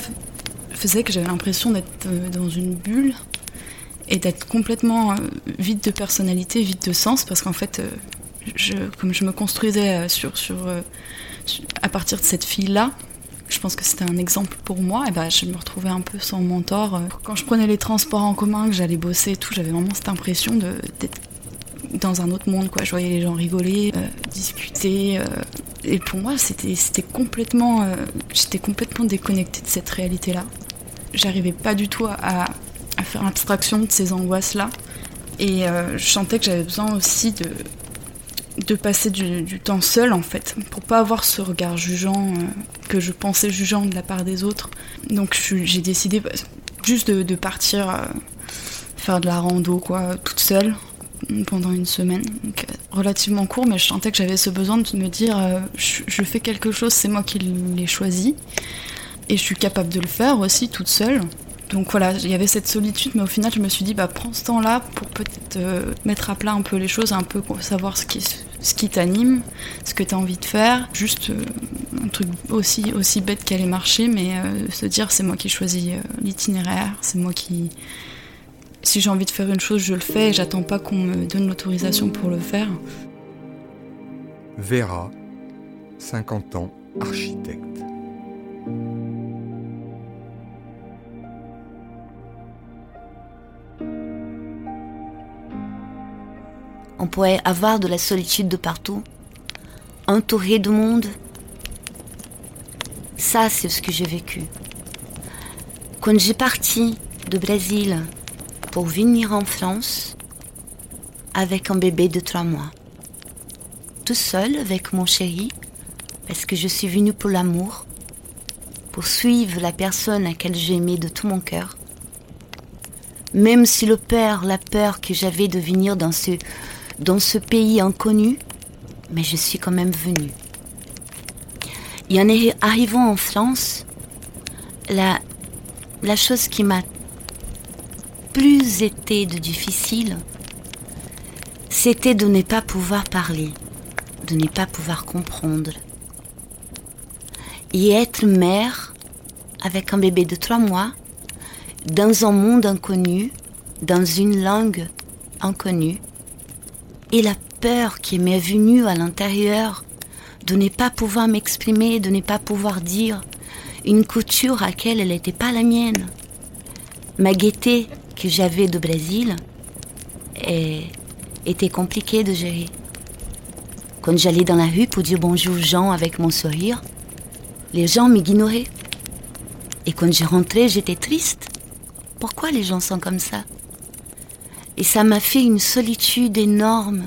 faisait 0.72 1.04
que 1.04 1.14
j'avais 1.14 1.28
l'impression 1.28 1.70
d'être 1.70 2.08
dans 2.32 2.50
une 2.50 2.74
bulle 2.74 3.14
et 4.08 4.18
d'être 4.18 4.48
complètement 4.48 5.14
vide 5.60 5.82
de 5.82 5.92
personnalité, 5.92 6.64
vide 6.64 6.82
de 6.84 6.94
sens, 6.94 7.24
parce 7.24 7.44
qu'en 7.44 7.54
fait, 7.54 7.84
comme 9.00 9.14
je 9.14 9.24
me 9.24 9.32
construisais 9.32 9.98
euh, 9.98 10.08
euh, 10.52 10.82
à 11.82 11.90
partir 11.90 12.18
de 12.18 12.24
cette 12.24 12.44
fille-là, 12.44 12.92
je 13.50 13.60
pense 13.60 13.76
que 13.76 13.84
c'était 13.84 14.10
un 14.10 14.18
exemple 14.18 14.58
pour 14.64 14.82
moi, 14.82 15.06
et 15.08 15.12
ben 15.12 15.30
je 15.30 15.46
me 15.46 15.58
retrouvais 15.58 15.90
un 15.90 16.02
peu 16.02 16.20
sans 16.20 16.40
mentor. 16.40 16.96
Euh. 16.96 17.00
Quand 17.24 17.36
je 17.36 17.46
prenais 17.46 17.68
les 17.68 17.78
transports 17.78 18.24
en 18.24 18.34
commun, 18.34 18.68
que 18.68 18.74
j'allais 18.74 18.98
bosser 18.98 19.32
et 19.32 19.38
tout, 19.38 19.54
j'avais 19.54 19.72
vraiment 19.72 19.94
cette 19.94 20.10
impression 20.10 20.56
d'être 20.56 21.20
dans 21.94 22.22
un 22.22 22.32
autre 22.32 22.50
monde, 22.50 22.70
quoi. 22.70 22.84
Je 22.84 22.92
voyais 22.92 23.10
les 23.10 23.22
gens 23.22 23.34
rigoler, 23.34 23.92
discuter. 24.32 25.20
et 25.84 26.00
pour 26.00 26.20
moi, 26.20 26.38
c'était 26.38 27.02
complètement. 27.02 27.88
J'étais 28.32 28.60
complètement 28.60 29.06
déconnectée 29.06 29.62
de 29.62 29.68
cette 29.68 29.90
réalité-là. 29.90 30.44
J'arrivais 31.14 31.52
pas 31.52 31.74
du 31.74 31.88
tout 31.88 32.06
à, 32.06 32.46
à, 32.98 33.04
faire 33.04 33.26
abstraction 33.26 33.80
de 33.80 33.88
ces 33.90 34.14
angoisses-là. 34.14 34.70
Et 35.40 35.64
je 35.98 36.06
sentais 36.06 36.38
que 36.38 36.46
j'avais 36.46 36.64
besoin 36.64 36.94
aussi 36.94 37.32
de, 37.32 37.46
de 38.66 38.76
passer 38.76 39.10
du, 39.10 39.60
temps 39.60 39.82
seul 39.82 40.14
en 40.14 40.22
fait, 40.22 40.56
pour 40.70 40.82
pas 40.82 41.00
avoir 41.00 41.24
ce 41.24 41.42
regard 41.42 41.78
jugeant 41.78 42.34
euh, 42.34 42.42
que 42.88 43.00
je 43.00 43.12
pensais 43.12 43.50
jugeant 43.50 43.86
de 43.86 43.96
la 43.96 44.04
part 44.04 44.24
des 44.24 44.44
autres. 44.44 44.70
Donc 45.10 45.40
j'ai 45.52 45.82
décidé 45.82 46.22
juste 46.86 47.10
de, 47.10 47.36
partir 47.36 47.90
euh, 47.90 48.06
faire 48.98 49.22
de 49.22 49.28
la 49.28 49.40
rando 49.40 49.78
quoi, 49.78 50.16
toute 50.24 50.40
seule 50.40 50.76
pendant 51.48 51.72
une 51.72 51.86
semaine. 51.86 52.24
Euh, 52.46 52.64
relativement 52.92 53.46
court, 53.46 53.68
mais 53.68 53.78
je 53.78 53.86
sentais 53.86 54.12
que 54.12 54.18
j'avais 54.18 54.38
ce 54.38 54.50
besoin 54.50 54.78
de 54.78 54.98
me 54.98 55.08
dire 55.08 55.38
je, 55.76 56.24
fais 56.24 56.40
quelque 56.40 56.72
chose, 56.72 56.94
c'est 56.94 57.08
moi 57.08 57.24
qui 57.24 57.40
l'ai 57.40 57.88
choisi. 57.88 58.36
Et 59.30 59.38
je 59.38 59.44
suis 59.44 59.56
capable 59.56 59.90
de 59.90 60.00
le 60.00 60.08
faire 60.08 60.40
aussi 60.40 60.70
toute 60.70 60.88
seule. 60.88 61.22
Donc 61.70 61.92
voilà, 61.92 62.14
il 62.14 62.28
y 62.28 62.34
avait 62.34 62.48
cette 62.48 62.68
solitude, 62.68 63.12
mais 63.14 63.22
au 63.22 63.28
final, 63.28 63.52
je 63.54 63.60
me 63.60 63.70
suis 63.70 63.86
dit, 63.86 63.94
bah, 63.94 64.08
prends 64.08 64.34
ce 64.34 64.44
temps-là 64.46 64.80
pour 64.96 65.08
peut-être 65.10 65.60
mettre 66.04 66.32
à 66.32 66.36
plat 66.36 66.54
un 66.54 66.64
peu 66.64 66.78
les 66.78 66.88
choses, 66.88 67.14
un 67.14 67.22
peu 67.22 67.44
savoir 67.62 67.96
ce 67.96 68.08
qui, 68.08 68.24
ce 68.62 68.74
qui 68.74 68.90
t'anime, 68.90 69.42
ce 69.86 69.94
que 69.94 70.04
tu 70.04 70.16
as 70.16 70.18
envie 70.18 70.38
de 70.38 70.46
faire. 70.46 70.90
Juste 70.94 71.30
euh, 71.30 71.44
un 72.04 72.08
truc 72.08 72.28
aussi, 72.50 72.94
aussi 72.94 73.22
bête 73.22 73.44
qu'aller 73.44 73.66
marcher, 73.66 74.08
mais 74.08 74.38
euh, 74.38 74.70
se 74.70 74.86
dire, 74.86 75.12
c'est 75.12 75.24
moi 75.24 75.36
qui 75.36 75.50
choisis 75.50 75.92
l'itinéraire, 76.22 76.96
c'est 77.02 77.20
moi 77.20 77.34
qui. 77.34 77.70
Si 78.82 79.02
j'ai 79.02 79.10
envie 79.10 79.26
de 79.26 79.32
faire 79.32 79.50
une 79.50 79.60
chose, 79.60 79.82
je 79.82 79.94
le 79.94 80.00
fais 80.00 80.30
et 80.30 80.34
j'attends 80.34 80.64
pas 80.64 80.80
qu'on 80.80 80.96
me 80.96 81.26
donne 81.26 81.48
l'autorisation 81.48 82.10
pour 82.10 82.30
le 82.30 82.40
faire. 82.40 82.70
Vera, 84.58 85.12
50 85.98 86.56
ans, 86.56 86.72
architecte. 87.02 87.89
On 97.00 97.08
pourrait 97.08 97.40
avoir 97.46 97.80
de 97.80 97.88
la 97.88 97.98
solitude 97.98 98.50
de 98.50 98.58
partout, 98.58 99.04
entouré 100.08 100.60
de 100.60 100.70
monde. 100.70 101.06
Ça, 103.18 103.50
c'est 103.50 103.70
ce 103.70 103.82
que 103.82 103.92
j'ai 103.92 104.06
vécu. 104.06 104.44
Quand 106.02 106.20
j'ai 106.20 106.34
parti 106.34 106.98
de 107.30 107.38
Brésil 107.38 108.00
pour 108.72 108.86
venir 108.86 109.34
en 109.34 109.46
France, 109.46 110.18
avec 111.34 111.72
un 111.72 111.76
bébé 111.76 112.10
de 112.10 112.20
trois 112.20 112.44
mois. 112.44 112.72
Tout 114.06 114.16
seul 114.16 114.58
avec 114.58 114.94
mon 114.94 115.06
chéri, 115.06 115.50
parce 116.28 116.46
que 116.46 116.56
je 116.56 116.68
suis 116.68 116.88
venue 116.88 117.14
pour 117.14 117.30
l'amour, 117.30 117.86
pour 118.92 119.08
suivre 119.08 119.62
la 119.62 119.72
personne 119.72 120.26
à 120.26 120.30
laquelle 120.30 120.56
j'aimais 120.56 120.98
de 120.98 121.08
tout 121.08 121.28
mon 121.28 121.40
cœur. 121.40 121.78
Même 123.34 123.66
si 123.66 123.86
le 123.86 123.96
père, 123.96 124.44
la 124.44 124.58
peur 124.58 125.02
que 125.02 125.14
j'avais 125.14 125.48
de 125.48 125.60
venir 125.60 125.96
dans 125.96 126.12
ce, 126.12 126.32
dans 127.00 127.20
ce 127.20 127.38
pays 127.38 127.82
inconnu, 127.82 128.38
mais 129.12 129.24
je 129.24 129.36
suis 129.36 129.60
quand 129.60 129.72
même 129.72 129.92
venue. 129.92 130.32
Et 132.10 132.20
en 132.20 132.28
arrivant 132.62 133.10
en 133.10 133.16
France, 133.16 133.86
la, 134.90 135.20
chose 136.16 136.48
qui 136.48 136.64
m'a 136.64 136.82
plus 138.34 138.82
été 138.82 139.26
de 139.26 139.38
difficile, 139.38 140.18
c'était 141.70 142.16
de 142.16 142.26
ne 142.28 142.42
pas 142.42 142.62
pouvoir 142.62 143.04
parler, 143.04 143.52
de 144.28 144.36
ne 144.36 144.48
pas 144.48 144.66
pouvoir 144.66 145.06
comprendre. 145.06 145.72
Et 147.74 147.92
être 147.92 148.26
mère 148.26 148.94
avec 149.62 149.94
un 149.94 150.00
bébé 150.00 150.26
de 150.26 150.36
trois 150.36 150.58
mois, 150.58 150.92
dans 151.86 152.26
un 152.26 152.32
monde 152.32 152.66
inconnu, 152.66 153.32
dans 153.84 154.04
une 154.04 154.42
langue 154.44 154.88
inconnue, 155.42 156.02
et 157.12 157.22
la 157.22 157.36
peur 157.62 158.00
qui 158.00 158.20
m'est 158.20 158.40
venue 158.40 158.88
à 158.88 158.96
l'intérieur 158.96 159.84
de 160.46 160.56
ne 160.56 160.70
pas 160.70 160.90
pouvoir 160.90 161.28
m'exprimer, 161.28 162.00
de 162.00 162.10
ne 162.10 162.22
pas 162.22 162.40
pouvoir 162.40 162.82
dire 162.82 163.22
une 163.86 164.06
couture 164.06 164.64
à 164.64 164.68
laquelle 164.68 165.00
elle 165.00 165.10
n'était 165.10 165.32
pas 165.32 165.52
la 165.52 165.64
mienne. 165.64 166.08
Ma 167.18 167.34
gaieté 167.34 167.88
que 168.16 168.30
j'avais 168.30 168.68
de 168.68 168.80
Brésil 168.80 169.36
était 171.46 171.70
compliquée 171.70 172.24
de 172.24 172.34
gérer. 172.34 172.68
Quand 174.02 174.18
j'allais 174.18 174.46
dans 174.46 174.56
la 174.56 174.66
rue 174.66 174.88
pour 174.88 175.04
dire 175.04 175.20
bonjour 175.20 175.56
aux 175.56 175.60
gens 175.62 175.92
avec 175.92 176.20
mon 176.20 176.30
sourire, 176.30 176.82
les 177.74 177.88
gens 177.88 178.08
m'ignoraient. 178.08 178.68
Et 179.86 179.92
quand 179.92 180.12
j'ai 180.12 180.26
rentré, 180.26 180.70
j'étais 180.70 180.96
triste. 180.96 181.50
Pourquoi 182.20 182.52
les 182.52 182.64
gens 182.64 182.80
sont 182.80 183.00
comme 183.00 183.20
ça? 183.20 183.44
Et 184.80 184.84
ça 184.84 185.04
m'a 185.04 185.20
fait 185.20 185.44
une 185.44 185.60
solitude 185.60 186.38
énorme. 186.38 187.06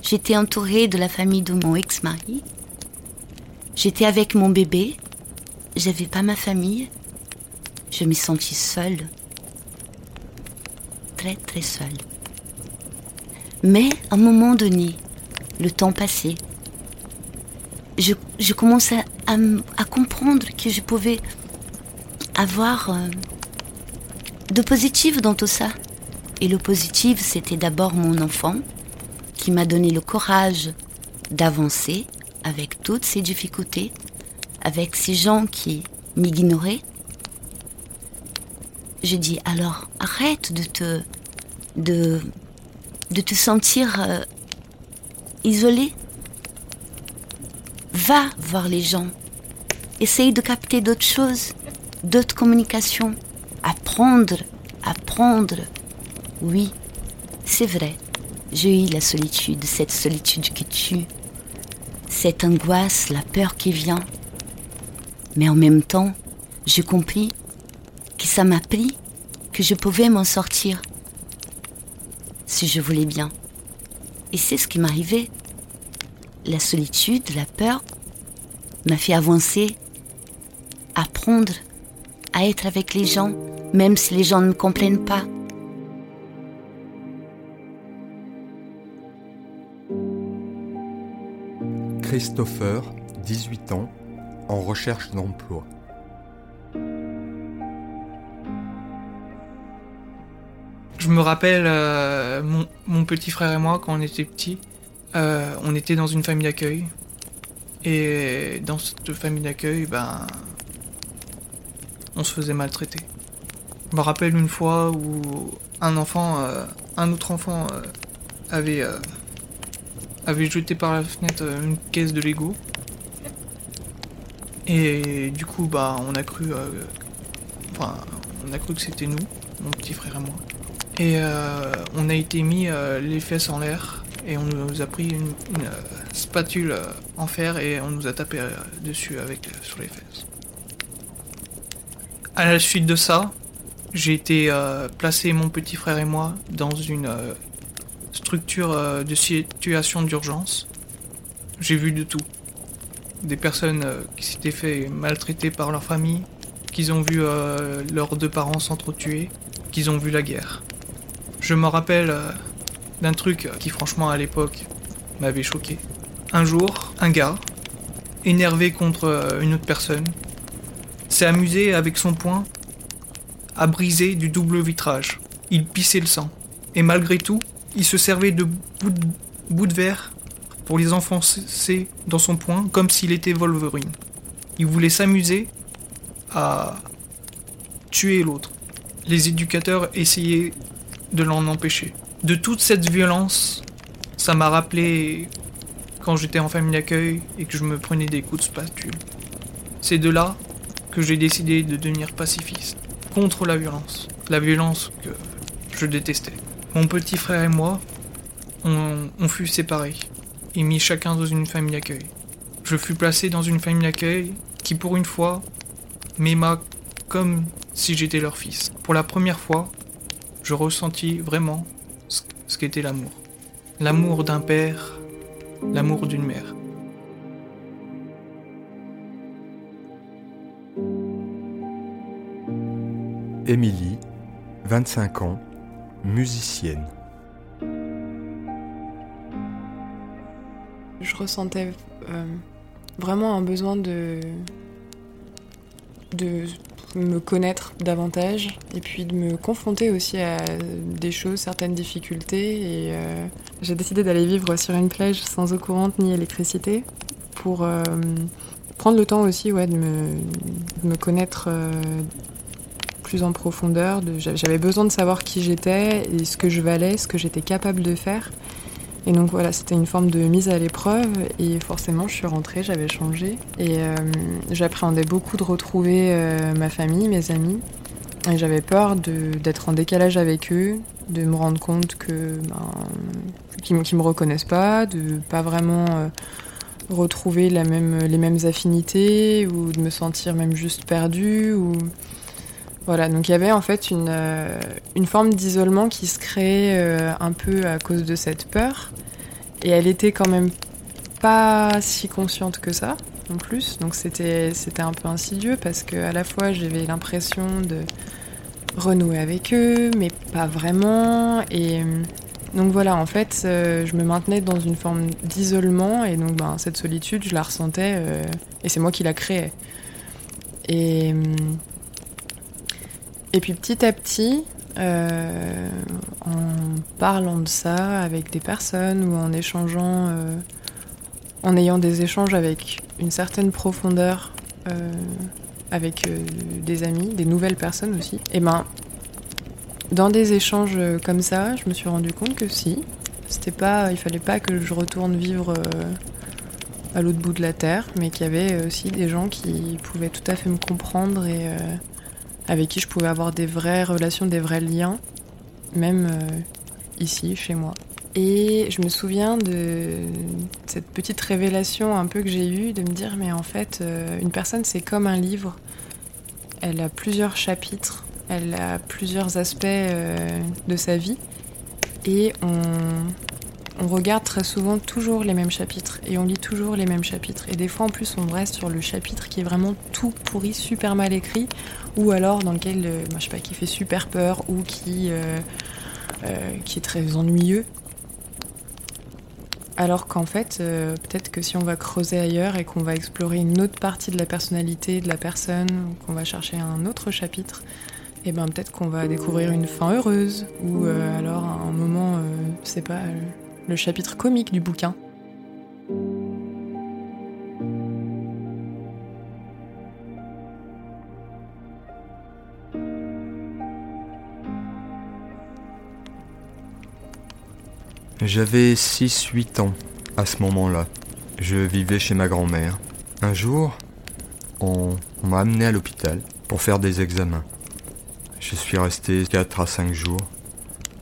J'étais 0.00 0.34
entourée 0.34 0.88
de 0.88 0.96
la 0.96 1.10
famille 1.10 1.42
de 1.42 1.52
mon 1.52 1.76
ex-mari. 1.76 2.42
J'étais 3.74 4.06
avec 4.06 4.34
mon 4.34 4.48
bébé. 4.48 4.96
J'avais 5.76 6.06
pas 6.06 6.22
ma 6.22 6.34
famille. 6.34 6.88
Je 7.90 8.04
me 8.04 8.14
sentis 8.14 8.54
seule. 8.54 8.96
Très 11.18 11.34
très 11.34 11.60
seule. 11.60 11.98
Mais 13.62 13.90
à 14.10 14.14
un 14.14 14.18
moment 14.18 14.54
donné, 14.54 14.96
le 15.60 15.70
temps 15.70 15.92
passait. 15.92 16.36
Je, 17.98 18.52
commençais 18.54 19.04
à, 19.26 19.36
à, 19.76 19.84
comprendre 19.84 20.46
que 20.56 20.70
je 20.70 20.80
pouvais 20.80 21.20
avoir 22.36 22.88
euh, 22.88 23.08
de 24.50 24.62
positif 24.62 25.20
dans 25.20 25.34
tout 25.34 25.46
ça. 25.46 25.68
Et 26.40 26.48
le 26.48 26.58
positif, 26.58 27.20
c'était 27.20 27.56
d'abord 27.56 27.94
mon 27.94 28.20
enfant, 28.20 28.56
qui 29.34 29.50
m'a 29.50 29.64
donné 29.64 29.90
le 29.90 30.00
courage 30.00 30.70
d'avancer 31.30 32.06
avec 32.44 32.82
toutes 32.82 33.04
ces 33.04 33.22
difficultés, 33.22 33.92
avec 34.62 34.96
ces 34.96 35.14
gens 35.14 35.46
qui 35.46 35.82
m'ignoraient. 36.16 36.80
Je 39.02 39.16
dis 39.16 39.38
alors 39.44 39.88
arrête 40.00 40.52
de 40.52 40.62
te 40.62 41.00
de, 41.76 42.20
te 43.10 43.34
sentir 43.34 44.00
euh, 44.00 44.20
isolé. 45.44 45.92
Va 47.92 48.26
voir 48.38 48.68
les 48.68 48.80
gens. 48.80 49.06
Essaye 50.00 50.32
de 50.32 50.40
capter 50.40 50.80
d'autres 50.80 51.04
choses, 51.04 51.52
d'autres 52.02 52.34
communications. 52.34 53.14
Apprendre, 53.62 54.38
apprendre. 54.84 55.56
Oui, 56.42 56.70
c'est 57.44 57.66
vrai. 57.66 57.94
J'ai 58.52 58.84
eu 58.84 58.86
la 58.86 59.00
solitude, 59.00 59.64
cette 59.64 59.90
solitude 59.90 60.50
qui 60.50 60.64
tue, 60.64 61.04
cette 62.08 62.44
angoisse, 62.44 63.08
la 63.08 63.22
peur 63.22 63.56
qui 63.56 63.72
vient. 63.72 64.00
Mais 65.34 65.48
en 65.48 65.54
même 65.54 65.82
temps, 65.82 66.12
j'ai 66.66 66.82
compris 66.82 67.32
que 68.18 68.26
ça 68.26 68.44
m'a 68.44 68.60
pris, 68.60 68.96
que 69.52 69.62
je 69.62 69.74
pouvais 69.74 70.08
m'en 70.08 70.24
sortir 70.24 70.82
si 72.46 72.66
je 72.66 72.80
voulais 72.80 73.06
bien. 73.06 73.30
Et 74.32 74.38
c'est 74.38 74.56
ce 74.56 74.68
qui 74.68 74.78
m'arrivait. 74.78 75.28
La 76.44 76.60
solitude, 76.60 77.34
la 77.34 77.44
peur 77.44 77.82
m'a 78.88 78.96
fait 78.96 79.14
avancer, 79.14 79.76
apprendre 80.94 81.52
à 82.32 82.46
être 82.46 82.66
avec 82.66 82.94
les 82.94 83.06
gens, 83.06 83.32
même 83.72 83.96
si 83.96 84.14
les 84.14 84.24
gens 84.24 84.40
ne 84.40 84.48
me 84.48 84.52
comprennent 84.52 85.04
pas. 85.04 85.24
Christopher, 92.16 92.82
18 93.26 93.72
ans, 93.72 93.92
en 94.48 94.62
recherche 94.62 95.10
d'emploi. 95.10 95.66
Je 100.96 101.08
me 101.08 101.20
rappelle 101.20 101.64
euh, 101.66 102.42
mon, 102.86 103.04
petit 103.04 103.30
frère 103.30 103.52
et 103.52 103.58
moi 103.58 103.78
quand 103.78 103.92
on 103.92 104.00
était 104.00 104.24
petits, 104.24 104.56
euh, 105.14 105.54
on 105.62 105.74
était 105.74 105.94
dans 105.94 106.06
une 106.06 106.24
famille 106.24 106.46
d'accueil. 106.46 106.86
Et 107.84 108.62
dans 108.64 108.78
cette 108.78 109.12
famille 109.12 109.42
d'accueil, 109.42 109.84
ben, 109.84 110.26
on 112.16 112.24
se 112.24 112.32
faisait 112.32 112.54
maltraiter. 112.54 113.00
Je 113.92 113.96
me 113.96 114.00
rappelle 114.00 114.34
une 114.34 114.48
fois 114.48 114.90
où 114.90 115.50
un 115.82 115.98
enfant, 115.98 116.40
euh, 116.40 116.64
un 116.96 117.12
autre 117.12 117.32
enfant 117.32 117.66
avait, 118.50 118.82
avait 120.26 120.50
jeté 120.50 120.74
par 120.74 120.92
la 120.92 121.02
fenêtre 121.02 121.44
une 121.44 121.76
caisse 121.92 122.12
de 122.12 122.20
Lego. 122.20 122.54
Et 124.66 125.30
du 125.30 125.46
coup, 125.46 125.66
bah, 125.66 125.96
on 126.08 126.14
a 126.14 126.22
cru, 126.24 126.46
enfin, 127.72 127.94
on 128.48 128.52
a 128.52 128.58
cru 128.58 128.74
que 128.74 128.80
c'était 128.80 129.06
nous, 129.06 129.16
mon 129.62 129.70
petit 129.70 129.92
frère 129.92 130.16
et 130.16 130.20
moi. 130.20 130.34
Et 130.98 131.18
euh, 131.18 131.72
on 131.94 132.08
a 132.08 132.14
été 132.14 132.42
mis 132.42 132.68
euh, 132.68 133.00
les 133.00 133.20
fesses 133.20 133.50
en 133.50 133.58
l'air 133.58 134.04
et 134.26 134.38
on 134.38 134.44
nous 134.44 134.80
a 134.80 134.86
pris 134.86 135.08
une, 135.08 135.26
euh, 135.26 135.70
spatule 136.12 136.74
en 137.18 137.26
fer 137.26 137.58
et 137.58 137.80
on 137.82 137.90
nous 137.90 138.06
a 138.06 138.14
tapé 138.14 138.40
dessus 138.82 139.18
avec 139.18 139.48
sur 139.62 139.78
les 139.78 139.88
fesses. 139.88 140.26
À 142.34 142.50
la 142.50 142.58
suite 142.58 142.86
de 142.86 142.96
ça, 142.96 143.32
j'ai 143.92 144.14
été 144.14 144.50
placé 144.98 145.32
mon 145.32 145.48
petit 145.50 145.76
frère 145.76 145.98
et 145.98 146.04
moi 146.04 146.34
dans 146.50 146.74
une 146.74 147.08
structure 148.26 149.04
de 149.04 149.14
situation 149.14 150.02
d'urgence. 150.02 150.66
J'ai 151.60 151.76
vu 151.76 151.92
de 151.92 152.02
tout. 152.02 152.24
Des 153.22 153.36
personnes 153.36 153.84
qui 154.16 154.26
s'étaient 154.26 154.50
fait 154.50 154.88
maltraiter 154.88 155.50
par 155.50 155.70
leur 155.70 155.84
famille, 155.84 156.22
qu'ils 156.72 156.92
ont 156.92 157.02
vu 157.02 157.18
leurs 157.18 158.16
deux 158.16 158.28
parents 158.28 158.58
s'entretuer, 158.58 159.30
qu'ils 159.70 159.90
ont 159.90 159.98
vu 159.98 160.10
la 160.10 160.22
guerre. 160.22 160.62
Je 161.40 161.54
me 161.54 161.68
rappelle 161.68 162.10
euh, 162.10 162.30
d'un 163.02 163.12
truc 163.12 163.48
qui 163.60 163.68
franchement 163.68 164.10
à 164.10 164.16
l'époque 164.16 164.64
m'avait 165.20 165.42
choqué. 165.42 165.78
Un 166.32 166.44
jour, 166.44 166.92
un 166.98 167.10
gars, 167.10 167.36
énervé 168.24 168.72
contre 168.72 169.04
euh, 169.04 169.40
une 169.40 169.54
autre 169.54 169.66
personne, 169.66 170.04
s'est 171.08 171.26
amusé 171.26 171.72
avec 171.72 171.98
son 171.98 172.14
poing 172.14 172.42
à 173.54 173.68
briser 173.68 174.16
du 174.16 174.28
double 174.28 174.60
vitrage. 174.60 175.20
Il 175.50 175.66
pissait 175.66 176.00
le 176.00 176.06
sang. 176.06 176.30
Et 176.74 176.82
malgré 176.82 177.16
tout, 177.16 177.38
il 177.76 177.84
se 177.84 177.98
servait 177.98 178.32
de 178.32 178.44
bouts 179.50 179.66
de, 179.66 179.74
verre 179.74 180.12
pour 180.64 180.78
les 180.78 180.92
enfoncer 180.92 181.88
dans 182.06 182.18
son 182.18 182.36
poing 182.36 182.68
comme 182.72 182.90
s'il 182.90 183.12
était 183.12 183.32
Wolverine. 183.32 183.92
Il 184.58 184.66
voulait 184.66 184.88
s'amuser 184.88 185.48
à 186.30 186.76
tuer 187.90 188.22
l'autre. 188.22 188.50
Les 189.06 189.28
éducateurs 189.28 189.90
essayaient 189.94 190.52
de 191.12 191.22
l'en 191.22 191.46
empêcher. 191.46 191.92
De 192.24 192.34
toute 192.34 192.60
cette 192.60 192.88
violence, 192.90 193.62
ça 194.16 194.34
m'a 194.34 194.48
rappelé 194.48 195.28
quand 196.00 196.16
j'étais 196.16 196.38
en 196.38 196.48
famille 196.48 196.72
d'accueil 196.72 197.22
et 197.38 197.44
que 197.44 197.56
je 197.56 197.62
me 197.62 197.78
prenais 197.78 198.06
des 198.06 198.22
coups 198.22 198.40
de 198.40 198.46
spatule. 198.46 198.90
C'est 199.80 199.98
de 199.98 200.10
là 200.10 200.36
que 200.90 201.02
j'ai 201.02 201.16
décidé 201.16 201.62
de 201.62 201.76
devenir 201.76 202.12
pacifiste, 202.12 202.78
contre 203.14 203.44
la 203.44 203.56
violence, 203.56 204.08
la 204.30 204.40
violence 204.40 204.90
que 205.02 205.10
je 205.78 205.86
détestais. 205.86 206.32
Mon 206.76 206.86
petit 206.86 207.16
frère 207.16 207.42
et 207.42 207.48
moi, 207.48 207.80
on, 208.62 209.08
on 209.18 209.28
fut 209.28 209.46
séparés 209.46 209.94
et 210.54 210.62
mis 210.62 210.78
chacun 210.78 211.16
dans 211.16 211.24
une 211.24 211.46
famille 211.46 211.72
d'accueil. 211.72 212.04
Je 212.64 212.76
fus 212.76 212.94
placé 212.94 213.30
dans 213.30 213.40
une 213.40 213.60
famille 213.60 213.84
d'accueil 213.84 214.34
qui, 214.62 214.74
pour 214.74 214.94
une 214.94 215.06
fois, 215.06 215.42
m'aima 216.18 216.60
comme 217.08 217.46
si 217.72 217.96
j'étais 217.96 218.20
leur 218.20 218.36
fils. 218.36 218.74
Pour 218.82 218.92
la 218.92 219.02
première 219.02 219.40
fois, 219.40 219.72
je 220.42 220.52
ressentis 220.52 221.16
vraiment 221.16 221.66
ce 222.08 222.58
qu'était 222.58 222.82
l'amour. 222.82 223.10
L'amour 223.80 224.22
d'un 224.22 224.40
père, 224.40 224.98
l'amour 225.72 226.06
d'une 226.06 226.26
mère. 226.26 226.54
Émilie, 233.46 233.96
25 234.66 235.22
ans, 235.22 235.40
musicienne. 236.06 236.86
Je 241.00 241.16
ressentais 241.16 241.72
euh, 242.08 242.24
vraiment 242.98 243.36
un 243.36 243.42
besoin 243.42 243.76
de, 243.76 244.20
de 246.16 246.44
me 246.94 247.20
connaître 247.20 247.74
davantage 247.78 248.58
et 248.74 248.80
puis 248.80 249.04
de 249.04 249.14
me 249.14 249.36
confronter 249.36 249.90
aussi 249.90 250.18
à 250.18 250.38
des 250.38 251.12
choses, 251.12 251.40
certaines 251.40 251.74
difficultés. 251.74 252.60
Et 252.60 252.94
euh, 252.94 253.26
j'ai 253.60 253.74
décidé 253.74 254.02
d'aller 254.02 254.26
vivre 254.26 254.56
sur 254.56 254.74
une 254.74 254.88
plage 254.88 255.22
sans 255.22 255.52
eau 255.52 255.58
courante 255.58 255.98
ni 255.98 256.12
électricité 256.12 256.84
pour 257.34 257.62
euh, 257.62 257.82
prendre 258.78 258.96
le 258.96 259.04
temps 259.04 259.20
aussi 259.20 259.52
ouais, 259.52 259.66
de, 259.66 259.76
me, 259.76 260.14
de 260.82 260.88
me 260.88 260.96
connaître 260.96 261.50
plus 263.06 263.22
en 263.22 263.30
profondeur. 263.30 264.00
J'avais 264.18 264.58
besoin 264.58 264.84
de 264.84 264.90
savoir 264.90 265.22
qui 265.22 265.40
j'étais 265.40 266.02
et 266.12 266.24
ce 266.24 266.36
que 266.36 266.48
je 266.48 266.60
valais, 266.60 266.96
ce 266.96 267.06
que 267.06 267.18
j'étais 267.18 267.40
capable 267.40 267.80
de 267.80 267.94
faire. 267.94 268.32
Et 269.06 269.12
donc 269.12 269.30
voilà, 269.30 269.52
c'était 269.52 269.76
une 269.76 269.86
forme 269.86 270.10
de 270.10 270.18
mise 270.18 270.48
à 270.48 270.58
l'épreuve 270.58 271.12
et 271.38 271.60
forcément 271.60 272.08
je 272.08 272.14
suis 272.14 272.26
rentrée, 272.26 272.64
j'avais 272.64 272.88
changé 272.88 273.36
et 273.60 273.78
euh, 273.78 273.94
j'appréhendais 274.50 275.04
beaucoup 275.04 275.36
de 275.36 275.44
retrouver 275.44 276.08
euh, 276.10 276.52
ma 276.54 276.68
famille, 276.68 277.06
mes 277.06 277.30
amis 277.30 277.60
et 278.28 278.36
j'avais 278.36 278.60
peur 278.60 278.96
d'être 278.96 279.68
en 279.68 279.72
décalage 279.72 280.16
avec 280.16 280.50
eux, 280.50 280.80
de 281.08 281.22
me 281.22 281.36
rendre 281.36 281.60
compte 281.60 281.94
que 281.94 282.40
ben, 282.48 282.72
qu'ils 283.62 283.76
me 283.76 284.02
reconnaissent 284.02 284.42
pas, 284.42 284.84
de 284.86 285.20
pas 285.28 285.42
vraiment 285.42 285.84
euh, 285.90 286.08
retrouver 286.90 287.50
la 287.50 287.62
même, 287.62 287.98
les 287.98 288.18
mêmes 288.18 288.38
affinités 288.44 289.46
ou 289.46 289.70
de 289.70 289.80
me 289.80 289.90
sentir 289.90 290.34
même 290.34 290.56
juste 290.56 290.84
perdue 290.84 291.52
ou 291.52 291.74
voilà, 292.86 293.08
donc 293.08 293.28
il 293.28 293.32
y 293.32 293.34
avait 293.34 293.50
en 293.50 293.60
fait 293.60 293.90
une, 293.90 294.06
euh, 294.08 294.60
une 294.94 295.06
forme 295.06 295.34
d'isolement 295.34 295.88
qui 295.88 296.06
se 296.06 296.20
créait 296.20 296.78
euh, 296.78 297.12
un 297.18 297.32
peu 297.32 297.66
à 297.66 297.78
cause 297.78 298.04
de 298.04 298.14
cette 298.14 298.46
peur. 298.46 298.92
Et 299.62 299.70
elle 299.70 299.88
était 299.88 300.12
quand 300.12 300.28
même 300.28 300.50
pas 301.20 301.80
si 301.80 302.08
consciente 302.08 302.60
que 302.60 302.72
ça, 302.72 302.96
en 303.32 303.36
plus. 303.38 303.78
Donc 303.78 303.96
c'était, 303.96 304.52
un 304.78 304.92
peu 304.92 305.08
insidieux 305.08 305.56
parce 305.60 305.82
que 305.82 305.96
à 305.96 306.12
la 306.12 306.22
fois 306.22 306.52
j'avais 306.52 306.86
l'impression 306.86 307.46
de 307.60 307.78
renouer 308.76 309.18
avec 309.18 309.52
eux, 309.52 309.90
mais 309.98 310.08
pas 310.32 310.46
vraiment. 310.46 311.42
Et 311.50 311.82
donc 312.54 312.70
voilà, 312.70 312.94
en 312.94 313.06
fait, 313.06 313.42
euh, 313.44 313.84
je 313.84 313.96
me 313.96 314.04
maintenais 314.04 314.40
dans 314.40 314.60
une 314.60 314.76
forme 314.76 315.10
d'isolement 315.24 316.04
et 316.04 316.16
donc 316.16 316.36
ben, 316.36 316.56
cette 316.58 316.76
solitude, 316.76 317.24
je 317.24 317.34
la 317.34 317.42
ressentais 317.42 318.00
et 318.62 318.68
c'est 318.68 318.78
moi 318.78 318.92
qui 318.92 319.02
la 319.02 319.12
créais. 319.12 319.52
Et 320.68 321.14
et 323.36 323.40
puis 323.40 323.52
petit 323.52 323.84
à 323.84 323.92
petit, 323.92 324.44
euh, 324.78 325.68
en 326.24 326.80
parlant 326.98 327.38
de 327.38 327.48
ça 327.48 328.00
avec 328.00 328.30
des 328.30 328.40
personnes 328.40 329.04
ou 329.04 329.14
en 329.14 329.30
échangeant, 329.30 330.08
euh, 330.08 330.36
en 331.42 331.54
ayant 331.58 331.76
des 331.76 332.00
échanges 332.00 332.32
avec 332.32 332.82
une 332.98 333.10
certaine 333.10 333.52
profondeur 333.52 334.32
euh, 334.68 334.90
avec 335.70 336.08
des 336.64 336.82
amis, 336.82 337.08
des 337.08 337.26
nouvelles 337.26 337.56
personnes 337.56 337.98
aussi, 337.98 338.20
et 338.32 338.40
ben 338.40 338.64
dans 339.92 340.08
des 340.08 340.32
échanges 340.32 340.78
comme 341.04 341.20
ça, 341.20 341.56
je 341.56 341.68
me 341.68 341.74
suis 341.74 341.88
rendu 341.88 342.12
compte 342.12 342.36
que 342.36 342.48
si, 342.48 342.84
c'était 343.28 343.50
pas, 343.50 343.90
il 343.90 343.98
fallait 343.98 344.18
pas 344.18 344.40
que 344.40 344.58
je 344.58 344.72
retourne 344.72 345.16
vivre 345.16 345.52
à 346.94 347.02
l'autre 347.02 347.18
bout 347.18 347.32
de 347.32 347.42
la 347.42 347.52
terre, 347.52 347.86
mais 347.98 348.10
qu'il 348.10 348.22
y 348.22 348.28
avait 348.28 348.64
aussi 348.64 348.90
des 348.90 349.08
gens 349.08 349.28
qui 349.28 349.78
pouvaient 349.82 350.08
tout 350.08 350.28
à 350.30 350.36
fait 350.36 350.48
me 350.48 350.56
comprendre 350.56 351.26
et 351.26 351.48
avec 352.48 352.68
qui 352.68 352.80
je 352.80 352.88
pouvais 352.88 353.08
avoir 353.08 353.32
des 353.32 353.46
vraies 353.46 353.84
relations, 353.84 354.26
des 354.26 354.40
vrais 354.40 354.60
liens, 354.60 354.98
même 355.74 356.08
euh, 356.10 356.40
ici, 357.00 357.36
chez 357.36 357.54
moi. 357.54 357.74
Et 358.14 358.70
je 358.70 358.80
me 358.80 358.88
souviens 358.88 359.36
de 359.36 359.98
cette 360.66 360.86
petite 360.86 361.20
révélation 361.20 361.96
un 361.96 362.06
peu 362.06 362.22
que 362.22 362.28
j'ai 362.28 362.48
eue, 362.48 362.72
de 362.72 362.80
me 362.80 362.94
dire, 362.94 363.16
mais 363.18 363.30
en 363.30 363.42
fait, 363.42 363.80
euh, 363.82 364.18
une 364.20 364.30
personne, 364.30 364.64
c'est 364.64 364.80
comme 364.80 365.06
un 365.06 365.18
livre. 365.18 365.56
Elle 366.62 366.80
a 366.80 366.88
plusieurs 366.88 367.36
chapitres, 367.36 368.06
elle 368.28 368.54
a 368.54 368.78
plusieurs 368.78 369.36
aspects 369.36 369.64
euh, 369.66 370.40
de 370.66 370.76
sa 370.76 370.96
vie. 370.96 371.18
Et 372.06 372.32
on, 372.42 372.62
on 373.78 373.88
regarde 373.88 374.24
très 374.24 374.44
souvent 374.44 374.78
toujours 374.78 375.22
les 375.24 375.34
mêmes 375.34 375.50
chapitres 375.50 376.00
et 376.06 376.18
on 376.18 376.24
lit 376.24 376.38
toujours 376.38 376.76
les 376.76 376.86
mêmes 376.86 377.04
chapitres. 377.04 377.46
Et 377.50 377.56
des 377.56 377.68
fois 377.68 377.86
en 377.86 377.90
plus 377.90 378.16
on 378.18 378.26
reste 378.26 378.54
sur 378.54 378.68
le 378.68 378.80
chapitre 378.80 379.28
qui 379.28 379.40
est 379.40 379.44
vraiment 379.44 379.74
tout 379.92 380.12
pourri, 380.24 380.54
super 380.54 380.94
mal 380.94 381.12
écrit, 381.12 381.48
ou 381.96 382.10
alors 382.10 382.40
dans 382.40 382.52
lequel, 382.52 382.86
euh, 382.86 383.04
je 383.18 383.24
sais 383.24 383.30
pas, 383.30 383.38
qui 383.38 383.54
fait 383.54 383.66
super 383.66 384.08
peur 384.08 384.42
ou 384.48 384.62
qui, 384.62 385.08
euh, 385.10 385.38
euh, 386.24 386.50
est 386.76 386.80
très 386.80 387.16
ennuyeux. 387.16 387.64
Alors 389.78 390.06
qu'en 390.06 390.24
fait, 390.24 390.56
peut-être 390.56 391.30
que 391.30 391.42
si 391.42 391.58
on 391.58 391.62
va 391.62 391.76
creuser 391.76 392.18
ailleurs 392.18 392.56
et 392.56 392.64
qu'on 392.64 392.82
va 392.82 392.94
explorer 392.94 393.36
une 393.36 393.60
autre 393.60 393.78
partie 393.78 394.10
de 394.10 394.16
la 394.16 394.24
personnalité 394.24 395.02
de 395.02 395.08
la 395.08 395.18
personne, 395.18 395.68
qu'on 396.06 396.14
va 396.14 396.24
chercher 396.24 396.56
un 396.56 396.86
autre 396.86 397.10
chapitre, 397.10 397.62
et 398.24 398.30
eh 398.30 398.32
ben 398.32 398.46
peut-être 398.46 398.72
qu'on 398.72 398.88
va 398.88 399.06
découvrir 399.06 399.50
une 399.50 399.66
fin 399.66 399.92
heureuse 399.92 400.46
ou 400.62 400.86
alors 400.86 401.44
un 401.44 401.72
moment, 401.72 402.18
je 402.64 402.68
sais 402.70 402.80
pas, 402.80 403.00
le 403.68 403.76
chapitre 403.76 404.16
comique 404.16 404.52
du 404.52 404.60
bouquin. 404.60 404.94
J'avais 418.22 418.74
6-8 418.74 419.60
ans 419.60 419.72
à 420.16 420.26
ce 420.26 420.42
moment-là. 420.42 420.86
Je 421.38 421.56
vivais 421.56 421.98
chez 421.98 422.14
ma 422.14 422.28
grand-mère. 422.28 422.78
Un 423.22 423.34
jour, 423.34 423.76
on, 424.60 424.96
m'a 425.22 425.40
amené 425.40 425.66
à 425.66 425.72
l'hôpital 425.72 426.20
pour 426.48 426.62
faire 426.62 426.78
des 426.78 427.00
examens. 427.00 427.44
Je 428.40 428.56
suis 428.56 428.78
resté 428.78 429.24
4 429.26 429.60
à 429.60 429.66
5 429.66 429.92
jours 429.92 430.20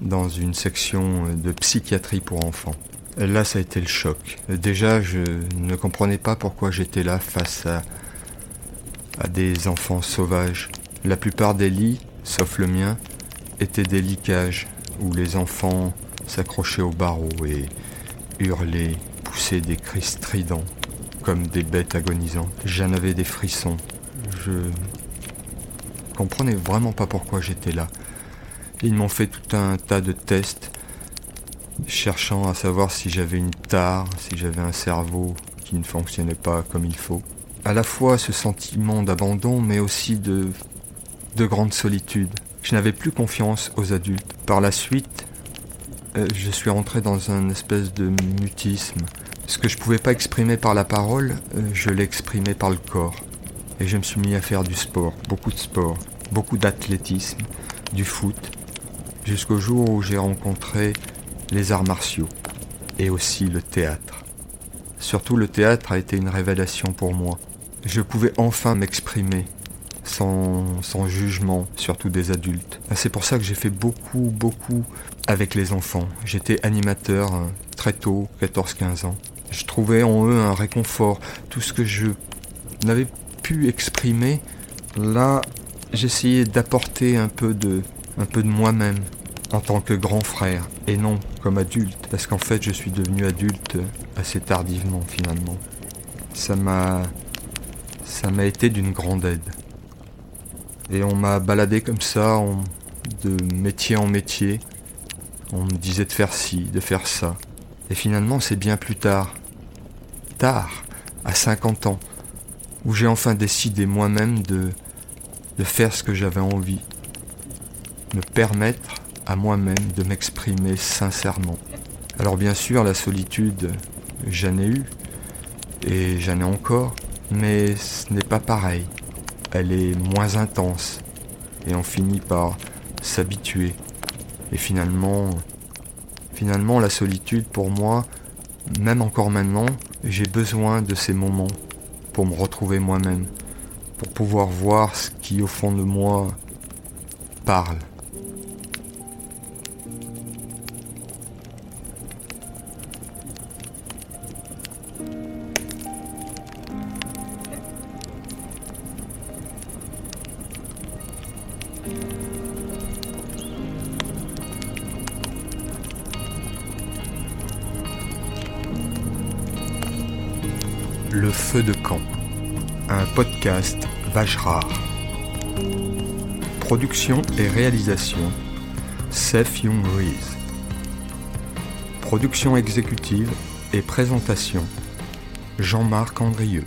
dans 0.05 0.29
une 0.29 0.55
section 0.55 1.25
de 1.35 1.53
psychiatrie 1.53 2.21
pour 2.21 2.45
enfants. 2.45 2.75
Là, 3.17 3.45
ça 3.45 3.59
a 3.59 3.63
été 3.63 3.81
le 3.81 3.87
choc. 3.87 4.39
Déjà, 4.49 5.01
je 5.01 5.21
ne 5.57 5.77
comprenais 5.77 6.19
pas 6.19 6.37
pourquoi 6.37 6.71
j'étais 6.71 7.03
là 7.03 7.19
face 7.19 7.67
à, 7.67 7.83
des 9.29 9.69
enfants 9.69 10.03
sauvages. 10.03 10.69
La 11.05 11.17
plupart 11.17 11.55
des 11.55 11.71
lits, 11.71 12.01
sauf 12.25 12.59
le 12.59 12.67
mien, 12.67 12.99
étaient 13.61 13.85
des 13.85 14.03
liquages 14.03 14.67
où 15.01 15.13
les 15.13 15.37
enfants 15.37 15.95
s'accrochaient 16.27 16.83
aux 16.83 16.91
barreaux 16.91 17.47
et 17.47 17.67
hurlaient, 18.41 18.97
poussaient 19.23 19.61
des 19.61 19.77
cris 19.77 20.03
stridents, 20.03 20.65
comme 21.23 21.47
des 21.47 21.63
bêtes 21.63 21.95
agonisantes. 21.95 22.53
J'en 22.65 22.93
avais 22.93 23.15
des 23.15 23.25
frissons. 23.25 23.77
Je 24.45 24.53
comprenais 26.17 26.55
vraiment 26.55 26.93
pas 26.93 27.07
pourquoi 27.07 27.41
j'étais 27.41 27.73
là. 27.73 27.87
Ils 28.85 28.93
m'ont 28.93 29.09
fait 29.09 29.29
tout 29.29 29.57
un 29.57 29.79
tas 29.79 30.03
de 30.03 30.13
tests, 30.13 30.71
cherchant 31.87 32.47
à 32.51 32.53
savoir 32.53 32.91
si 32.91 33.09
j'avais 33.09 33.39
une 33.39 33.51
tare, 33.51 34.07
si 34.19 34.37
j'avais 34.37 34.61
un 34.61 34.73
cerveau 34.73 35.35
qui 35.65 35.77
ne 35.77 35.83
fonctionnait 35.83 36.35
pas 36.35 36.63
comme 36.71 36.85
il 36.85 36.95
faut. 36.95 37.23
À 37.65 37.73
la 37.73 37.83
fois 37.83 38.19
ce 38.19 38.31
sentiment 38.31 39.03
d'abandon, 39.03 39.59
mais 39.59 39.79
aussi 39.79 40.19
de, 40.19 40.51
de 41.37 41.47
grande 41.47 41.73
solitude. 41.73 42.29
Je 42.63 42.75
n'avais 42.75 42.93
plus 42.93 43.11
confiance 43.11 43.73
aux 43.77 43.95
adultes. 43.95 44.35
Par 44.45 44.61
la 44.61 44.71
suite, 44.71 45.27
euh, 46.19 46.29
je 46.35 46.51
suis 46.51 46.69
rentré 46.69 47.01
dans 47.01 47.31
un 47.31 47.49
espèce 47.49 47.95
de 47.95 48.13
mutisme. 48.39 49.01
Ce 49.47 49.57
que 49.57 49.71
je 49.71 49.79
pouvais 49.79 49.99
pas 49.99 50.13
exprimer 50.13 50.59
par 50.59 50.75
la 50.75 50.85
parole, 50.85 51.37
euh, 51.57 51.63
je 51.73 51.89
l'exprimais 51.89 52.55
par 52.55 52.69
le 52.69 52.77
corps. 52.77 53.17
Et 53.81 53.87
je 53.87 53.97
me 53.97 54.03
suis 54.03 54.21
mis 54.21 54.35
à 54.35 54.43
faire 54.43 54.63
du 54.63 54.75
sport, 54.75 55.15
beaucoup 55.31 55.53
de 55.53 55.59
sport, 55.59 55.97
beaucoup 56.33 56.59
d'athlétisme, 56.59 57.41
du 57.95 58.05
foot, 58.05 58.37
jusqu'au 59.25 59.59
jour 59.59 59.91
où 59.91 60.03
j'ai 60.03 60.19
rencontré 60.19 60.93
les 61.51 61.73
arts 61.73 61.85
martiaux 61.85 62.29
et 62.99 63.11
aussi 63.11 63.47
le 63.47 63.63
théâtre. 63.63 64.25
Surtout 64.99 65.37
le 65.37 65.49
théâtre 65.49 65.93
a 65.93 65.99
été 65.99 66.17
une 66.17 66.29
révélation 66.29 66.93
pour 66.93 67.15
moi. 67.15 67.39
Je 67.85 68.01
pouvais 68.01 68.33
enfin 68.39 68.75
m'exprimer 68.75 69.45
sans, 70.05 70.83
sans, 70.83 71.09
jugement, 71.09 71.67
surtout 71.77 72.09
des 72.09 72.31
adultes. 72.31 72.81
C'est 72.95 73.09
pour 73.09 73.25
ça 73.25 73.39
que 73.39 73.45
j'ai 73.45 73.55
fait 73.55 73.71
beaucoup, 73.71 74.31
beaucoup 74.31 74.85
avec 75.27 75.55
les 75.55 75.73
enfants. 75.73 76.09
J'étais 76.25 76.65
animateur 76.65 77.35
euh, 77.35 77.47
très 77.77 77.93
tôt, 77.93 78.29
14-15 78.43 79.07
ans. 79.07 79.17
Je 79.51 79.65
trouvais 79.65 80.03
en 80.03 80.27
eux 80.27 80.41
un 80.41 80.55
réconfort. 80.55 81.21
Tout 81.49 81.61
ce 81.61 81.73
que 81.73 81.85
je 81.85 82.09
n'avais 82.85 83.07
pu 83.43 83.69
exprimer, 83.69 84.41
là, 84.97 85.41
j'essayais 85.93 86.45
d'apporter 86.45 87.17
un 87.17 87.29
peu 87.29 87.55
de, 87.55 87.83
un 88.19 88.27
peu 88.27 88.43
de 88.43 88.49
moi-même 88.49 88.99
en 89.55 89.61
tant 89.61 89.81
que 89.81 89.95
grand 89.95 90.25
frère 90.25 90.69
et 90.87 90.97
non 90.97 91.19
comme 91.43 91.59
adulte, 91.59 92.07
parce 92.11 92.27
qu'en 92.27 92.39
fait 92.39 92.63
je 92.63 92.73
suis 92.73 92.91
devenu 92.91 93.25
adulte 93.25 93.79
assez 94.17 94.41
tardivement 94.41 95.03
finalement. 95.07 95.57
Ça 96.35 96.57
m'a 96.57 97.03
ça 98.05 98.31
m'a 98.31 98.45
été 98.45 98.69
d'une 98.69 98.93
grande 98.93 99.25
aide. 99.25 99.51
Et 100.91 101.03
on 101.03 101.15
m'a 101.17 101.41
baladé 101.41 101.81
comme 101.81 102.01
ça, 102.01 102.41
de 103.23 103.37
métier 103.55 103.97
en 103.97 104.07
métier. 104.07 104.61
On 105.53 105.65
me 105.65 105.71
disait 105.71 106.05
de 106.05 106.13
faire 106.13 106.33
ci, 106.33 106.65
de 106.65 106.81
faire 106.81 107.07
ça. 107.07 107.37
Et 107.91 107.95
finalement, 107.95 108.41
c'est 108.41 108.57
bien 108.57 108.77
plus 108.77 108.97
tard, 108.97 109.35
tard, 110.39 110.85
à 111.25 111.35
50 111.35 111.87
ans, 111.87 111.99
où 112.85 112.93
j'ai 112.93 113.07
enfin 113.07 113.35
décidé 113.35 113.87
moi-même 113.87 114.43
de, 114.43 114.71
de 115.59 115.65
faire 115.65 115.95
ce 115.95 116.03
que 116.03 116.15
j'avais 116.15 116.41
envie. 116.41 116.81
Me 118.15 118.21
permettre 118.21 118.95
à 119.27 119.37
moi-même 119.37 119.93
de 119.97 120.03
m'exprimer 120.05 120.77
sincèrement. 120.77 121.59
Alors 122.19 122.37
bien 122.37 122.55
sûr, 122.55 122.85
la 122.85 122.95
solitude, 122.95 123.73
j'en 124.27 124.59
ai 124.59 124.67
eu, 124.67 124.85
et 125.87 126.19
j'en 126.21 126.41
ai 126.41 126.45
encore, 126.45 126.95
mais 127.31 127.77
ce 127.77 128.13
n'est 128.13 128.23
pas 128.23 128.41
pareil. 128.41 128.87
Elle 129.53 129.73
est 129.73 129.95
moins 130.15 130.37
intense, 130.37 131.01
et 131.67 131.75
on 131.75 131.83
finit 131.83 132.21
par 132.21 132.57
s'habituer. 133.03 133.75
Et 134.53 134.57
finalement, 134.57 135.31
finalement, 136.33 136.81
la 136.81 136.91
solitude 136.91 137.47
pour 137.47 137.71
moi, 137.71 138.07
même 138.81 139.03
encore 139.03 139.31
maintenant, 139.31 139.67
j'ai 140.05 140.27
besoin 140.27 140.83
de 140.83 140.95
ces 140.95 141.13
moments 141.13 141.49
pour 142.13 142.27
me 142.27 142.35
retrouver 142.35 142.79
moi-même, 142.79 143.27
pour 143.99 144.09
pouvoir 144.09 144.47
voir 144.47 144.95
ce 144.95 145.11
qui 145.11 145.43
au 145.43 145.47
fond 145.47 145.73
de 145.73 145.83
moi 145.83 146.29
parle. 147.45 147.79
Le 161.87 161.91
feu 171.31 171.63
de 171.63 171.75
camp, 171.75 172.01
un 172.89 173.05
podcast 173.15 173.87
vache 174.15 174.37
rare. 174.37 174.67
Production 176.61 177.21
et 177.39 177.49
réalisation, 177.49 178.33
Seth 179.11 179.63
Young 179.63 179.85
Rees. 179.97 180.37
Production 182.01 182.57
exécutive 182.57 183.31
et 183.75 183.83
présentation, 183.83 184.65
Jean-Marc 185.59 186.23
Andrieux. 186.23 186.65